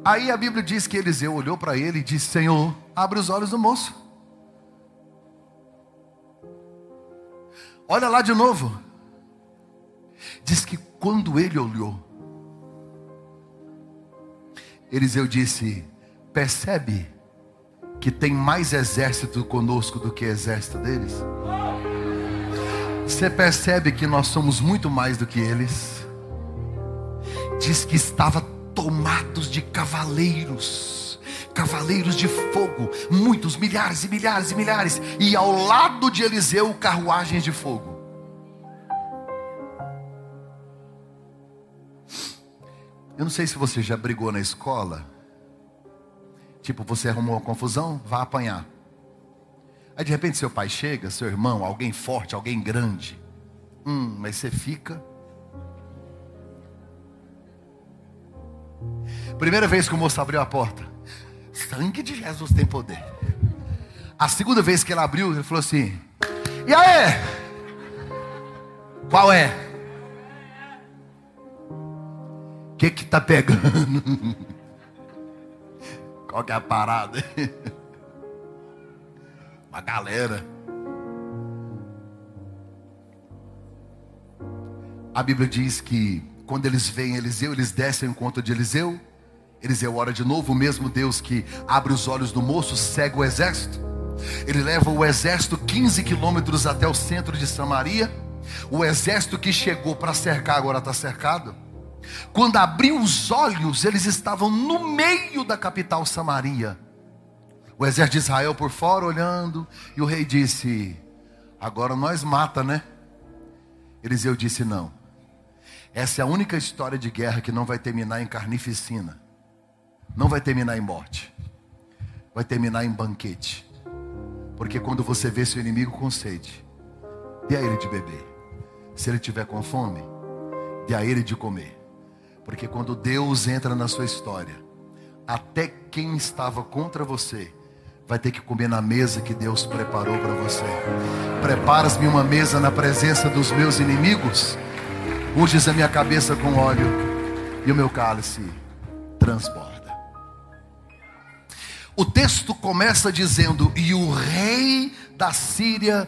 Aí 0.04 0.30
a 0.30 0.38
Bíblia 0.38 0.62
diz 0.62 0.86
que 0.86 0.98
Eliseu 0.98 1.34
olhou 1.34 1.58
para 1.58 1.76
ele 1.76 2.00
e 2.00 2.04
disse: 2.04 2.28
Senhor, 2.28 2.76
abre 2.96 3.18
os 3.18 3.30
olhos 3.30 3.50
do 3.50 3.58
moço. 3.58 3.96
Olha 7.88 8.08
lá 8.10 8.22
de 8.22 8.34
novo. 8.34 8.80
Diz 10.44 10.64
que 10.64 10.78
quando 10.78 11.40
ele 11.40 11.58
olhou, 11.58 12.00
Eliseu 14.96 15.28
disse: 15.28 15.84
Percebe 16.32 17.06
que 18.00 18.10
tem 18.10 18.32
mais 18.32 18.72
exército 18.72 19.44
conosco 19.44 20.00
do 20.00 20.10
que 20.10 20.24
exército 20.24 20.78
deles? 20.78 21.14
Você 23.04 23.30
percebe 23.30 23.92
que 23.92 24.08
nós 24.08 24.28
somos 24.28 24.62
muito 24.62 24.90
mais 24.90 25.18
do 25.18 25.28
que 25.28 25.38
eles? 25.38 26.06
Diz 27.60 27.84
que 27.84 27.98
estava 27.98 28.40
tomados 28.74 29.52
de 29.52 29.62
cavaleiros, 29.62 31.20
cavaleiros 31.54 32.16
de 32.16 32.30
fogo, 32.30 32.90
muitos, 33.12 33.58
milhares 33.58 34.06
e 34.06 34.08
milhares 34.08 34.52
e 34.52 34.56
milhares, 34.56 35.02
e 35.20 35.36
ao 35.36 35.66
lado 35.66 36.10
de 36.10 36.24
Eliseu 36.24 36.74
carruagens 36.74 37.44
de 37.44 37.52
fogo. 37.52 37.95
Eu 43.18 43.24
não 43.24 43.30
sei 43.30 43.48
se 43.48 43.58
você 43.58 43.82
já 43.82 43.96
brigou 43.96 44.32
na 44.32 44.40
escola. 44.40 45.06
Tipo, 46.62 46.84
você 46.84 47.10
arrumou 47.10 47.36
uma 47.36 47.42
confusão, 47.42 48.02
vá 48.06 48.22
apanhar. 48.22 48.66
Aí 49.96 50.04
de 50.04 50.12
repente 50.12 50.38
seu 50.38 50.50
pai 50.50 50.68
chega, 50.68 51.10
seu 51.10 51.28
irmão, 51.28 51.64
alguém 51.64 51.94
forte, 51.94 52.36
alguém 52.36 52.62
grande. 52.62 53.18
Hum, 53.86 54.16
mas 54.20 54.36
você 54.36 54.52
fica. 54.52 55.02
Primeira 59.38 59.68
vez 59.68 59.88
que 59.88 59.96
o 59.96 59.98
moço 59.98 60.20
abriu 60.20 60.42
a 60.42 60.46
porta. 60.46 60.84
Sangue 61.54 62.04
de 62.04 62.16
Jesus 62.16 62.52
tem 62.52 62.66
poder. 62.66 63.02
A 64.20 64.28
segunda 64.28 64.62
vez 64.62 64.84
que 64.84 64.92
ele 64.92 65.00
abriu, 65.00 65.32
ele 65.32 65.44
falou 65.44 65.60
assim: 65.60 65.98
E 66.68 66.74
aí? 66.74 67.14
Qual 69.10 69.32
é? 69.32 69.54
O 72.76 72.78
que 72.78 72.92
que 72.92 73.06
tá 73.06 73.22
pegando? 73.22 74.36
Qual 76.30 76.44
que 76.44 76.52
é 76.52 76.56
a 76.56 76.60
parada? 76.60 77.24
Uma 79.72 79.80
galera. 79.80 80.46
A 85.14 85.24
Bíblia 85.24 85.48
diz 85.48 85.80
que 85.80 86.22
quando 86.46 86.66
eles 86.66 86.90
veem 86.90 87.16
Eliseu, 87.16 87.54
eles 87.54 87.72
descem 87.72 88.10
ao 88.10 88.12
encontro 88.12 88.44
de 88.44 88.52
Eliseu. 88.52 89.00
Eliseu 89.64 89.96
ora 89.96 90.12
de 90.12 90.26
novo, 90.26 90.52
o 90.52 90.56
mesmo 90.56 90.90
Deus 90.90 91.22
que 91.22 91.46
abre 91.66 91.94
os 91.94 92.10
olhos 92.10 92.34
do 92.34 92.42
moço, 92.42 92.76
cega 92.76 93.18
o 93.18 93.24
exército. 93.24 93.80
Ele 94.46 94.62
leva 94.62 94.90
o 94.90 95.06
exército 95.06 95.58
15 95.58 96.04
quilômetros 96.04 96.68
até 96.68 96.86
o 96.86 96.94
centro 96.94 97.38
de 97.38 97.48
Samaria. 97.48 98.12
O 98.70 98.84
exército 98.84 99.40
que 99.40 99.54
chegou 99.54 99.96
para 99.96 100.14
cercar 100.14 100.58
agora 100.58 100.80
está 100.80 100.92
cercado. 100.92 101.64
Quando 102.34 102.58
abriu 102.58 103.00
os 103.00 103.32
olhos, 103.32 103.86
eles 103.86 104.06
estavam 104.06 104.50
no 104.50 104.88
meio 104.88 105.44
da 105.44 105.58
capital 105.58 106.06
Samaria. 106.06 106.78
O 107.78 107.86
exército 107.86 108.14
de 108.14 108.18
Israel 108.20 108.56
por 108.56 108.70
fora 108.70 109.06
olhando, 109.06 109.68
e 109.96 110.02
o 110.02 110.06
rei 110.06 110.24
disse: 110.24 110.98
Agora 111.60 111.96
nós 111.96 112.24
mata, 112.24 112.64
né? 112.64 112.84
Eliseu 114.04 114.36
disse: 114.36 114.64
Não. 114.64 114.94
Essa 115.94 116.22
é 116.22 116.24
a 116.24 116.28
única 116.28 116.58
história 116.58 116.98
de 116.98 117.10
guerra 117.10 117.42
que 117.42 117.52
não 117.52 117.66
vai 117.66 117.80
terminar 117.80 118.22
em 118.22 118.28
carnificina. 118.28 119.22
Não 120.16 120.28
vai 120.28 120.42
terminar 120.42 120.78
em 120.78 120.82
morte. 120.82 121.34
Vai 122.34 122.44
terminar 122.44 122.86
em 122.86 122.92
banquete. 122.92 123.66
Porque 124.58 124.80
quando 124.80 125.04
você 125.04 125.30
vê 125.30 125.46
seu 125.46 125.62
inimigo 125.62 125.92
com 125.92 126.12
sede, 126.12 126.66
dê 127.48 127.58
a 127.58 127.62
ele 127.62 127.78
de 127.78 127.88
beber. 127.88 128.26
Se 128.96 129.10
ele 129.10 129.20
tiver 129.20 129.46
com 129.46 129.62
fome, 129.62 130.02
dê 130.88 130.96
a 130.96 131.04
ele 131.04 131.24
de 131.24 131.36
comer. 131.36 131.75
Porque 132.46 132.68
quando 132.68 132.96
Deus 132.96 133.48
entra 133.48 133.76
na 133.76 133.88
sua 133.88 134.06
história, 134.06 134.56
até 135.28 135.68
quem 135.68 136.16
estava 136.16 136.64
contra 136.64 137.04
você 137.04 137.52
vai 138.08 138.20
ter 138.20 138.32
que 138.32 138.40
comer 138.40 138.70
na 138.70 138.82
mesa 138.82 139.20
que 139.20 139.34
Deus 139.34 139.66
preparou 139.66 140.18
para 140.20 140.36
você. 140.36 140.64
Preparas-me 141.42 142.08
uma 142.08 142.24
mesa 142.24 142.60
na 142.60 142.72
presença 142.72 143.28
dos 143.30 143.52
meus 143.52 143.80
inimigos 143.80 144.58
unges 145.36 145.68
a 145.68 145.74
minha 145.74 145.90
cabeça 145.90 146.36
com 146.36 146.56
óleo 146.56 146.88
e 147.66 147.72
o 147.72 147.76
meu 147.76 147.90
cálice 147.90 148.42
transborda. 149.20 149.94
O 151.96 152.06
texto 152.06 152.56
começa 152.56 153.12
dizendo: 153.12 153.72
E 153.76 153.94
o 153.94 154.12
rei 154.12 154.94
da 155.18 155.34
Síria 155.34 156.08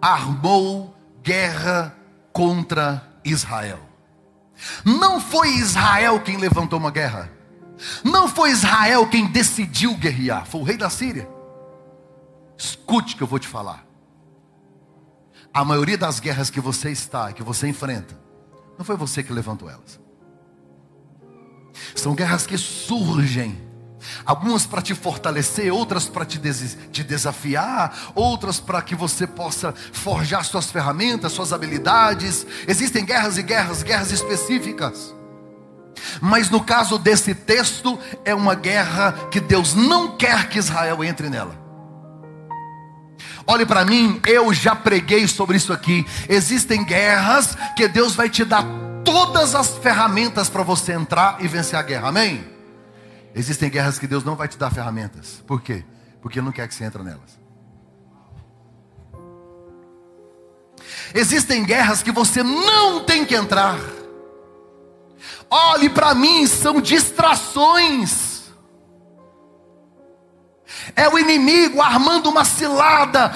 armou 0.00 0.96
guerra 1.22 1.96
contra 2.32 3.02
Israel. 3.24 3.91
Não 4.84 5.20
foi 5.20 5.48
Israel 5.56 6.20
quem 6.20 6.36
levantou 6.36 6.78
uma 6.78 6.90
guerra. 6.90 7.30
Não 8.04 8.28
foi 8.28 8.50
Israel 8.50 9.06
quem 9.08 9.26
decidiu 9.26 9.96
guerrear. 9.96 10.46
Foi 10.46 10.60
o 10.60 10.64
rei 10.64 10.76
da 10.76 10.90
Síria. 10.90 11.28
Escute 12.56 13.16
que 13.16 13.22
eu 13.22 13.26
vou 13.26 13.38
te 13.38 13.48
falar. 13.48 13.84
A 15.52 15.64
maioria 15.64 15.98
das 15.98 16.20
guerras 16.20 16.48
que 16.48 16.60
você 16.60 16.90
está, 16.90 17.32
que 17.32 17.42
você 17.42 17.68
enfrenta, 17.68 18.18
não 18.78 18.84
foi 18.84 18.96
você 18.96 19.22
que 19.22 19.32
levantou 19.32 19.68
elas. 19.68 20.00
São 21.94 22.14
guerras 22.14 22.46
que 22.46 22.56
surgem. 22.56 23.71
Algumas 24.24 24.66
para 24.66 24.82
te 24.82 24.94
fortalecer, 24.94 25.72
outras 25.72 26.06
para 26.06 26.24
te, 26.24 26.38
des 26.38 26.76
te 26.92 27.02
desafiar, 27.02 28.12
outras 28.14 28.60
para 28.60 28.82
que 28.82 28.94
você 28.94 29.26
possa 29.26 29.74
forjar 29.92 30.44
suas 30.44 30.70
ferramentas, 30.70 31.32
suas 31.32 31.52
habilidades. 31.52 32.46
Existem 32.66 33.04
guerras 33.04 33.38
e 33.38 33.42
guerras, 33.42 33.82
guerras 33.82 34.12
específicas. 34.12 35.14
Mas 36.20 36.50
no 36.50 36.62
caso 36.62 36.98
desse 36.98 37.34
texto, 37.34 37.98
é 38.24 38.34
uma 38.34 38.54
guerra 38.54 39.12
que 39.30 39.40
Deus 39.40 39.74
não 39.74 40.16
quer 40.16 40.48
que 40.48 40.58
Israel 40.58 41.02
entre 41.04 41.28
nela. 41.28 41.60
Olhe 43.46 43.66
para 43.66 43.84
mim, 43.84 44.20
eu 44.26 44.52
já 44.52 44.74
preguei 44.74 45.26
sobre 45.26 45.56
isso 45.56 45.72
aqui. 45.72 46.06
Existem 46.28 46.84
guerras 46.84 47.56
que 47.76 47.88
Deus 47.88 48.14
vai 48.14 48.28
te 48.28 48.44
dar 48.44 48.64
todas 49.04 49.54
as 49.54 49.76
ferramentas 49.78 50.48
para 50.48 50.62
você 50.62 50.92
entrar 50.92 51.36
e 51.40 51.48
vencer 51.48 51.78
a 51.78 51.82
guerra. 51.82 52.08
Amém? 52.08 52.51
Existem 53.34 53.70
guerras 53.70 53.98
que 53.98 54.06
Deus 54.06 54.24
não 54.24 54.36
vai 54.36 54.48
te 54.48 54.58
dar 54.58 54.70
ferramentas. 54.70 55.42
Por 55.46 55.60
quê? 55.62 55.84
Porque 56.20 56.38
Ele 56.38 56.46
não 56.46 56.52
quer 56.52 56.68
que 56.68 56.74
você 56.74 56.84
entre 56.84 57.02
nelas. 57.02 57.40
Existem 61.14 61.64
guerras 61.64 62.02
que 62.02 62.10
você 62.12 62.42
não 62.42 63.04
tem 63.04 63.24
que 63.24 63.34
entrar. 63.34 63.78
Olhe 65.50 65.90
para 65.90 66.14
mim, 66.14 66.46
são 66.46 66.80
distrações. 66.80 68.32
É 70.96 71.08
o 71.08 71.18
inimigo 71.18 71.80
armando 71.80 72.28
uma 72.28 72.44
cilada 72.44 73.28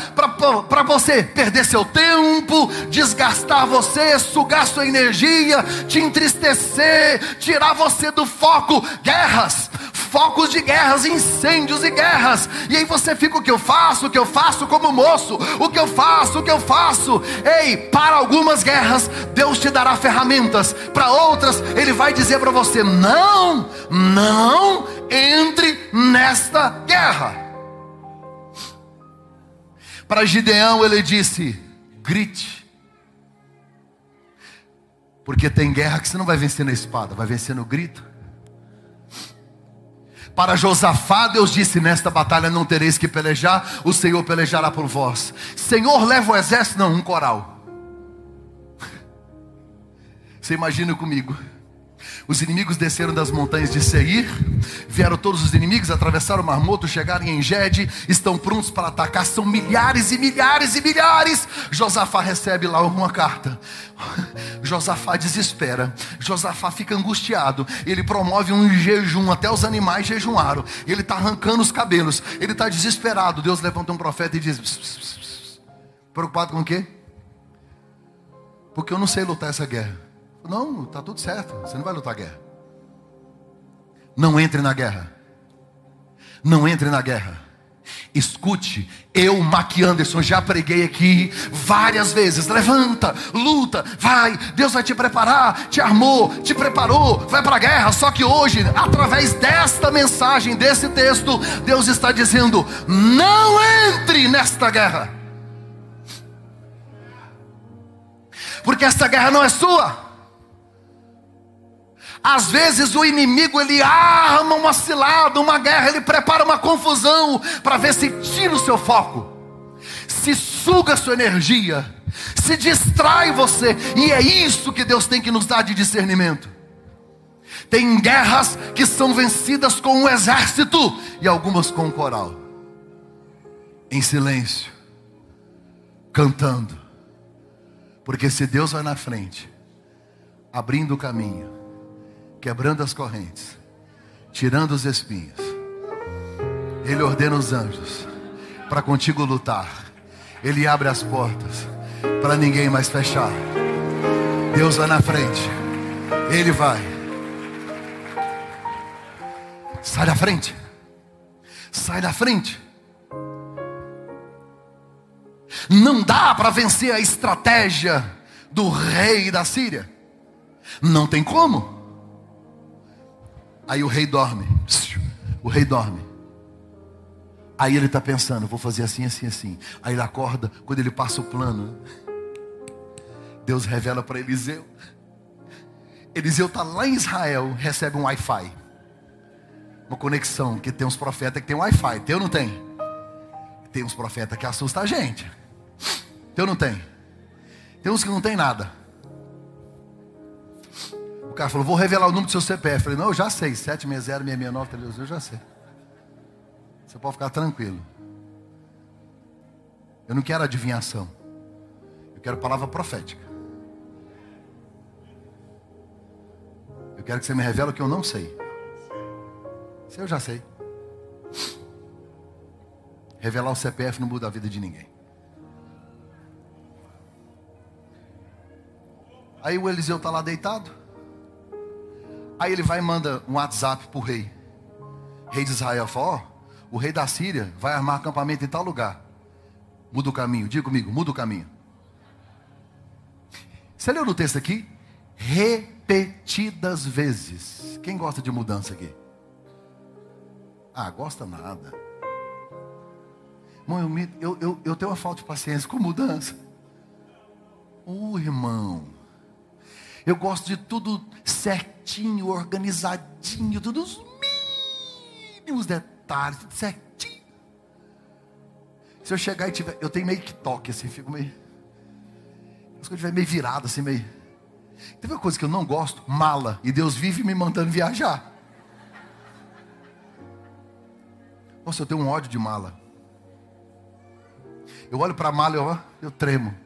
para 0.68 0.82
você 0.82 1.22
perder 1.22 1.64
seu 1.64 1.85
tempo, 1.85 2.66
desgastar 2.90 3.66
você, 3.66 4.18
sugar 4.18 4.66
sua 4.66 4.87
energia, 4.87 5.62
te 5.87 6.00
entristecer, 6.00 7.38
tirar 7.38 7.74
você 7.74 8.11
do 8.11 8.26
foco. 8.26 8.82
Guerras, 9.02 9.70
focos 10.16 10.48
de 10.48 10.62
guerras, 10.62 11.05
incêndios 11.05 11.85
e 11.85 11.90
guerras. 11.90 12.48
E 12.70 12.76
aí 12.79 12.87
você 12.87 13.14
fica: 13.14 13.37
o 13.37 13.42
que 13.42 13.50
eu 13.50 13.59
faço? 13.59 14.07
O 14.07 14.11
que 14.11 14.16
eu 14.16 14.24
faço 14.24 14.66
como 14.66 14.90
moço? 14.90 15.35
O 15.61 15.68
que 15.68 15.79
eu 15.79 15.87
faço? 15.87 16.38
O 16.38 16.42
que 16.42 16.50
eu 16.50 16.59
faço? 16.59 17.20
Ei, 17.61 17.76
para 17.76 18.16
algumas 18.16 18.62
guerras, 18.62 19.11
Deus 19.35 19.59
te 19.59 19.68
dará 19.68 19.94
ferramentas, 19.94 20.72
para 20.94 21.11
outras, 21.11 21.61
Ele 21.76 21.92
vai 21.92 22.14
dizer 22.14 22.40
para 22.40 22.50
você: 22.50 22.83
não, 22.83 23.68
não 23.90 24.88
entre 25.11 25.90
nesta 25.92 26.70
guerra. 26.87 27.44
Para 30.09 30.24
Gideão 30.24 30.83
ele 30.83 31.02
disse: 31.02 31.62
grite. 32.02 32.64
Porque 35.26 35.50
tem 35.50 35.74
guerra 35.74 35.98
que 35.98 36.09
você 36.09 36.16
não 36.16 36.24
vai 36.24 36.38
vencer 36.38 36.64
na 36.64 36.72
espada, 36.72 37.14
vai 37.14 37.26
vencer 37.26 37.55
no 37.55 37.66
grito. 37.66 38.15
Para 40.37 40.55
Josafá, 40.55 41.29
Deus 41.29 41.51
disse: 41.51 41.81
Nesta 41.81 42.11
batalha 42.11 42.51
não 42.51 42.64
tereis 42.64 42.99
que 42.99 43.09
pelejar, 43.09 43.81
o 43.83 43.92
Senhor 43.92 44.22
pelejará 44.22 44.70
por 44.70 44.87
vós. 44.87 45.33
Senhor, 45.57 46.05
leva 46.05 46.33
o 46.33 46.37
exército, 46.37 46.79
não, 46.79 46.92
um 46.92 47.01
coral. 47.01 47.64
Você 50.38 50.53
imagina 50.53 50.94
comigo. 50.94 51.35
Os 52.29 52.42
inimigos 52.42 52.77
desceram 52.77 53.14
das 53.14 53.31
montanhas 53.31 53.70
de 53.70 53.81
Seir, 53.81 54.29
vieram 54.88 55.16
todos 55.16 55.44
os 55.44 55.55
inimigos, 55.55 55.92
atravessaram 55.92 56.42
o 56.42 56.46
Mar 56.46 56.59
Morto, 56.59 56.88
chegaram 56.88 57.25
em 57.25 57.38
Engede, 57.38 57.88
estão 58.09 58.37
prontos 58.37 58.68
para 58.68 58.88
atacar, 58.88 59.25
são 59.25 59.44
milhares 59.44 60.11
e 60.11 60.18
milhares 60.18 60.75
e 60.75 60.81
milhares. 60.81 61.49
Josafá 61.70 62.20
recebe 62.20 62.66
lá 62.66 62.83
uma 62.83 63.11
carta. 63.11 63.59
Josafá 64.66 65.16
desespera, 65.16 65.94
Josafá 66.18 66.70
fica 66.70 66.94
angustiado, 66.94 67.66
ele 67.87 68.02
promove 68.02 68.52
um 68.52 68.68
jejum, 68.68 69.31
até 69.31 69.50
os 69.50 69.64
animais 69.64 70.07
jejuaram, 70.07 70.64
ele 70.87 71.00
está 71.00 71.14
arrancando 71.14 71.62
os 71.62 71.72
cabelos, 71.72 72.22
ele 72.40 72.52
está 72.52 72.68
desesperado. 72.68 73.40
Deus 73.40 73.61
levanta 73.61 73.92
um 73.92 73.96
profeta 73.96 74.37
e 74.37 74.40
diz: 74.40 74.59
pss, 74.59 74.79
pss, 74.79 74.98
pss. 74.98 75.61
Preocupado 76.12 76.52
com 76.52 76.61
o 76.61 76.64
quê? 76.64 76.87
Porque 78.74 78.92
eu 78.92 78.98
não 78.98 79.07
sei 79.07 79.24
lutar 79.24 79.50
essa 79.50 79.64
guerra. 79.64 79.98
Não, 80.48 80.85
está 80.85 81.02
tudo 81.02 81.20
certo. 81.20 81.55
Você 81.61 81.76
não 81.76 81.85
vai 81.85 81.94
lutar 81.94 82.12
a 82.12 82.16
guerra. 82.16 82.38
Não 84.16 84.38
entre 84.38 84.61
na 84.62 84.72
guerra. 84.72 85.12
Não 86.42 86.66
entre 86.68 86.88
na 86.90 87.00
guerra. 87.00 87.45
Escute, 88.14 88.88
eu, 89.12 89.42
Mac 89.42 89.79
Anderson, 89.79 90.22
já 90.22 90.40
preguei 90.40 90.85
aqui 90.85 91.31
várias 91.53 92.12
vezes. 92.12 92.46
Levanta, 92.46 93.14
luta, 93.35 93.85
vai. 93.99 94.38
Deus 94.55 94.72
vai 94.72 94.83
te 94.83 94.94
preparar, 94.94 95.68
te 95.68 95.81
armou, 95.81 96.29
te 96.42 96.55
preparou, 96.55 97.18
vai 97.29 97.42
para 97.42 97.57
a 97.57 97.59
guerra. 97.59 97.92
Só 97.92 98.11
que 98.11 98.25
hoje, 98.25 98.64
através 98.75 99.35
desta 99.35 99.90
mensagem, 99.90 100.57
desse 100.57 100.88
texto, 100.88 101.38
Deus 101.64 101.88
está 101.88 102.12
dizendo: 102.12 102.66
não 102.88 103.59
entre 103.88 104.29
nesta 104.29 104.70
guerra, 104.70 105.11
porque 108.64 108.85
esta 108.85 109.09
guerra 109.09 109.31
não 109.31 109.42
é 109.42 109.49
sua. 109.49 110.06
Às 112.22 112.50
vezes 112.50 112.94
o 112.94 113.05
inimigo 113.05 113.61
ele 113.61 113.83
arma 113.83 114.55
uma 114.55 114.72
cilada, 114.72 115.40
uma 115.40 115.59
guerra, 115.59 115.90
ele 115.90 116.00
prepara 116.00 116.44
uma 116.44 116.59
confusão 116.59 117.40
para 117.62 117.76
ver 117.76 117.94
se 117.94 118.11
tira 118.20 118.55
o 118.55 118.59
seu 118.59 118.76
foco, 118.79 119.26
se 120.09 120.35
suga 120.35 120.94
a 120.94 120.96
sua 120.96 121.14
energia, 121.14 121.94
se 122.35 122.57
distrai 122.57 123.33
você, 123.33 123.76
e 123.96 124.11
é 124.11 124.20
isso 124.20 124.72
que 124.72 124.85
Deus 124.85 125.07
tem 125.07 125.20
que 125.20 125.31
nos 125.31 125.46
dar 125.46 125.62
de 125.62 125.74
discernimento. 125.74 126.48
Tem 127.70 128.00
guerras 128.00 128.59
que 128.74 128.87
são 128.87 129.14
vencidas 129.14 129.81
com 129.81 130.02
um 130.02 130.09
exército 130.09 130.79
e 131.20 131.29
algumas 131.29 131.70
com 131.70 131.87
um 131.87 131.90
coral, 131.90 132.35
em 133.90 134.00
silêncio, 134.00 134.72
cantando, 136.12 136.79
porque 138.05 138.31
se 138.31 138.46
Deus 138.46 138.72
vai 138.72 138.83
na 138.83 138.94
frente, 138.94 139.48
abrindo 140.52 140.94
o 140.94 140.96
caminho, 140.96 141.56
quebrando 142.46 142.80
as 142.80 142.94
correntes, 142.94 143.59
tirando 144.30 144.70
os 144.70 144.85
espinhos. 144.85 145.40
Ele 146.85 147.02
ordena 147.02 147.35
os 147.35 147.52
anjos 147.52 148.06
para 148.68 148.80
contigo 148.80 149.24
lutar. 149.24 149.87
Ele 150.44 150.64
abre 150.64 150.87
as 150.87 151.02
portas 151.02 151.66
para 152.22 152.37
ninguém 152.37 152.70
mais 152.70 152.88
fechar. 152.88 153.32
Deus 154.54 154.76
vai 154.76 154.87
na 154.87 155.02
frente. 155.02 155.40
Ele 156.30 156.52
vai. 156.52 156.80
Sai 159.82 160.06
da 160.06 160.14
frente. 160.14 160.54
Sai 161.72 162.00
da 162.00 162.12
frente. 162.12 162.62
Não 165.68 166.00
dá 166.00 166.32
para 166.32 166.50
vencer 166.50 166.92
a 166.92 167.00
estratégia 167.00 168.09
do 168.52 168.68
rei 168.68 169.32
da 169.32 169.44
Síria. 169.44 169.90
Não 170.80 171.09
tem 171.09 171.24
como. 171.24 171.75
Aí 173.68 173.83
o 173.83 173.87
rei 173.87 174.07
dorme. 174.07 174.46
O 175.42 175.48
rei 175.48 175.64
dorme. 175.64 176.05
Aí 177.59 177.76
ele 177.76 177.87
está 177.87 178.00
pensando, 178.00 178.46
vou 178.46 178.59
fazer 178.59 178.83
assim, 178.83 179.05
assim, 179.05 179.26
assim. 179.26 179.59
Aí 179.83 179.94
ele 179.94 180.02
acorda, 180.02 180.50
quando 180.64 180.79
ele 180.79 180.90
passa 180.90 181.20
o 181.20 181.24
plano, 181.24 181.79
Deus 183.46 183.64
revela 183.64 184.02
para 184.02 184.20
Eliseu. 184.20 184.66
Eliseu 186.14 186.46
está 186.46 186.62
lá 186.62 186.87
em 186.87 186.94
Israel, 186.94 187.52
recebe 187.55 187.96
um 187.96 188.02
Wi-Fi. 188.02 188.52
Uma 189.88 189.96
conexão, 189.96 190.59
que 190.59 190.70
tem 190.70 190.87
uns 190.87 190.96
profetas 190.96 191.40
que 191.40 191.48
tem 191.48 191.57
Wi-Fi. 191.57 192.00
Tem 192.00 192.14
ou 192.14 192.20
não 192.20 192.29
tem? 192.29 192.50
Tem 193.72 193.85
uns 193.85 193.94
profetas 193.94 194.37
que 194.37 194.46
assustam 194.46 194.83
a 194.83 194.87
gente. 194.87 195.31
Tem 196.35 196.42
ou 196.42 196.46
não 196.46 196.57
tem? 196.57 196.83
Tem 197.83 197.92
uns 197.92 198.02
que 198.02 198.11
não 198.11 198.20
tem 198.20 198.37
nada. 198.37 198.70
Cara 201.37 201.51
falou, 201.51 201.66
vou 201.66 201.77
revelar 201.77 202.07
o 202.07 202.09
número 202.09 202.27
do 202.27 202.33
seu 202.33 202.40
CPF. 202.40 202.77
Eu 202.77 202.81
falei, 202.81 202.99
não, 202.99 203.09
eu 203.09 203.14
já 203.14 203.29
sei. 203.29 203.53
760-669, 203.53 204.99
eu 204.99 205.07
já 205.07 205.20
sei. 205.20 205.38
Você 206.87 206.99
pode 206.99 207.12
ficar 207.12 207.29
tranquilo. 207.29 207.79
Eu 210.09 210.14
não 210.14 210.22
quero 210.22 210.42
adivinhação. 210.42 211.07
Eu 212.14 212.22
quero 212.22 212.38
palavra 212.38 212.66
profética. 212.66 213.22
Eu 216.96 217.05
quero 217.05 217.20
que 217.20 217.27
você 217.27 217.35
me 217.35 217.42
revele 217.42 217.68
o 217.70 217.72
que 217.75 217.83
eu 217.83 217.88
não 217.88 218.03
sei. 218.03 218.35
Isso 219.88 220.01
eu 220.01 220.07
já 220.07 220.18
sei. 220.18 220.42
Revelar 223.18 223.51
o 223.51 223.57
CPF 223.57 224.01
não 224.01 224.09
muda 224.09 224.27
a 224.27 224.31
vida 224.31 224.49
de 224.49 224.59
ninguém. 224.59 224.88
Aí 229.42 229.59
o 229.59 229.68
Eliseu 229.68 229.99
está 229.99 230.11
lá 230.11 230.22
deitado. 230.22 230.86
Aí 232.38 232.53
ele 232.53 232.62
vai 232.62 232.79
e 232.79 232.83
manda 232.83 233.22
um 233.29 233.35
WhatsApp 233.35 233.88
para 233.88 233.99
o 233.99 234.03
rei. 234.03 234.31
Rei 235.31 235.44
de 235.44 235.51
Israel 235.51 235.87
fala, 235.87 236.07
ó, 236.07 236.22
o 236.70 236.77
rei 236.79 236.92
da 236.92 237.07
Síria 237.07 237.53
vai 237.59 237.72
armar 237.72 237.96
acampamento 237.96 238.44
em 238.44 238.49
tal 238.49 238.62
lugar. 238.62 239.05
Muda 239.92 240.11
o 240.11 240.12
caminho, 240.12 240.49
diga 240.49 240.62
comigo, 240.62 240.92
muda 240.92 241.11
o 241.11 241.14
caminho. 241.14 241.49
Você 243.77 243.92
leu 243.92 244.05
no 244.05 244.14
texto 244.14 244.37
aqui? 244.37 244.68
Repetidas 245.14 246.85
vezes. 246.85 247.79
Quem 247.83 247.96
gosta 247.96 248.20
de 248.20 248.31
mudança 248.31 248.75
aqui? 248.75 248.94
Ah, 250.75 250.90
gosta 250.90 251.25
nada. 251.25 251.72
Irmão, 253.62 253.99
eu, 253.99 254.09
eu, 254.20 254.38
eu, 254.40 254.61
eu 254.64 254.77
tenho 254.77 254.90
uma 254.90 254.96
falta 254.96 255.22
de 255.22 255.27
paciência 255.27 255.68
com 255.68 255.79
mudança. 255.79 256.37
Ô 257.85 258.12
oh, 258.12 258.18
irmão. 258.18 258.95
Eu 260.07 260.14
gosto 260.14 260.47
de 260.47 260.57
tudo 260.57 261.05
certinho, 261.25 262.29
organizadinho, 262.29 263.61
tudo 263.61 263.83
os 263.83 264.01
mínimos 265.40 265.66
detalhes, 265.66 266.38
tudo 266.38 266.55
certinho. 266.55 267.25
Se 269.03 269.12
eu 269.12 269.19
chegar 269.19 269.49
e 269.49 269.53
tiver, 269.53 269.77
eu 269.81 269.90
tenho 269.90 270.07
meio 270.07 270.21
que 270.21 270.33
toque 270.33 270.71
assim, 270.71 270.87
fico 270.87 271.11
meio. 271.11 271.33
Se 272.83 272.92
eu 272.92 272.97
tiver 272.97 273.12
meio 273.12 273.27
virado 273.27 273.66
assim, 273.66 273.83
meio. 273.83 274.05
Teve 275.01 275.12
uma 275.12 275.19
coisa 275.19 275.37
que 275.37 275.45
eu 275.45 275.49
não 275.49 275.64
gosto, 275.64 276.03
mala. 276.09 276.61
E 276.62 276.71
Deus 276.71 276.95
vive 276.95 277.25
me 277.25 277.35
mandando 277.35 277.71
viajar. 277.71 278.33
Nossa, 281.64 281.83
eu 281.83 281.87
tenho 281.87 282.01
um 282.01 282.09
ódio 282.09 282.31
de 282.31 282.38
mala. 282.38 282.81
Eu 284.88 285.01
olho 285.01 285.16
para 285.16 285.31
a 285.31 285.33
mala 285.33 285.57
e 285.57 285.59
eu, 285.59 285.79
eu 286.03 286.11
tremo. 286.12 286.65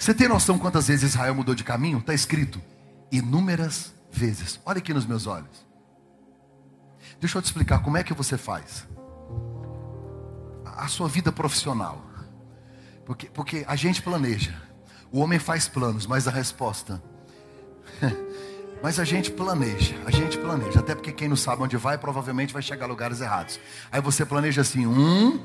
Você 0.00 0.14
tem 0.14 0.26
noção 0.26 0.58
quantas 0.58 0.88
vezes 0.88 1.10
Israel 1.10 1.34
mudou 1.34 1.54
de 1.54 1.62
caminho? 1.62 1.98
Está 1.98 2.14
escrito 2.14 2.58
inúmeras 3.12 3.92
vezes. 4.10 4.58
Olha 4.64 4.78
aqui 4.78 4.94
nos 4.94 5.04
meus 5.04 5.26
olhos. 5.26 5.66
Deixa 7.20 7.36
eu 7.36 7.42
te 7.42 7.44
explicar 7.44 7.80
como 7.80 7.98
é 7.98 8.02
que 8.02 8.14
você 8.14 8.38
faz 8.38 8.88
a 10.64 10.88
sua 10.88 11.06
vida 11.06 11.30
profissional. 11.30 12.02
Porque, 13.04 13.26
porque 13.26 13.62
a 13.68 13.76
gente 13.76 14.00
planeja. 14.00 14.54
O 15.12 15.20
homem 15.20 15.38
faz 15.38 15.68
planos, 15.68 16.06
mas 16.06 16.26
a 16.26 16.30
resposta. 16.30 17.02
mas 18.82 18.98
a 18.98 19.04
gente 19.04 19.30
planeja, 19.30 19.96
a 20.06 20.10
gente 20.10 20.38
planeja. 20.38 20.80
Até 20.80 20.94
porque 20.94 21.12
quem 21.12 21.28
não 21.28 21.36
sabe 21.36 21.62
onde 21.62 21.76
vai, 21.76 21.98
provavelmente 21.98 22.54
vai 22.54 22.62
chegar 22.62 22.86
a 22.86 22.88
lugares 22.88 23.20
errados. 23.20 23.60
Aí 23.92 24.00
você 24.00 24.24
planeja 24.24 24.62
assim: 24.62 24.86
um, 24.86 25.38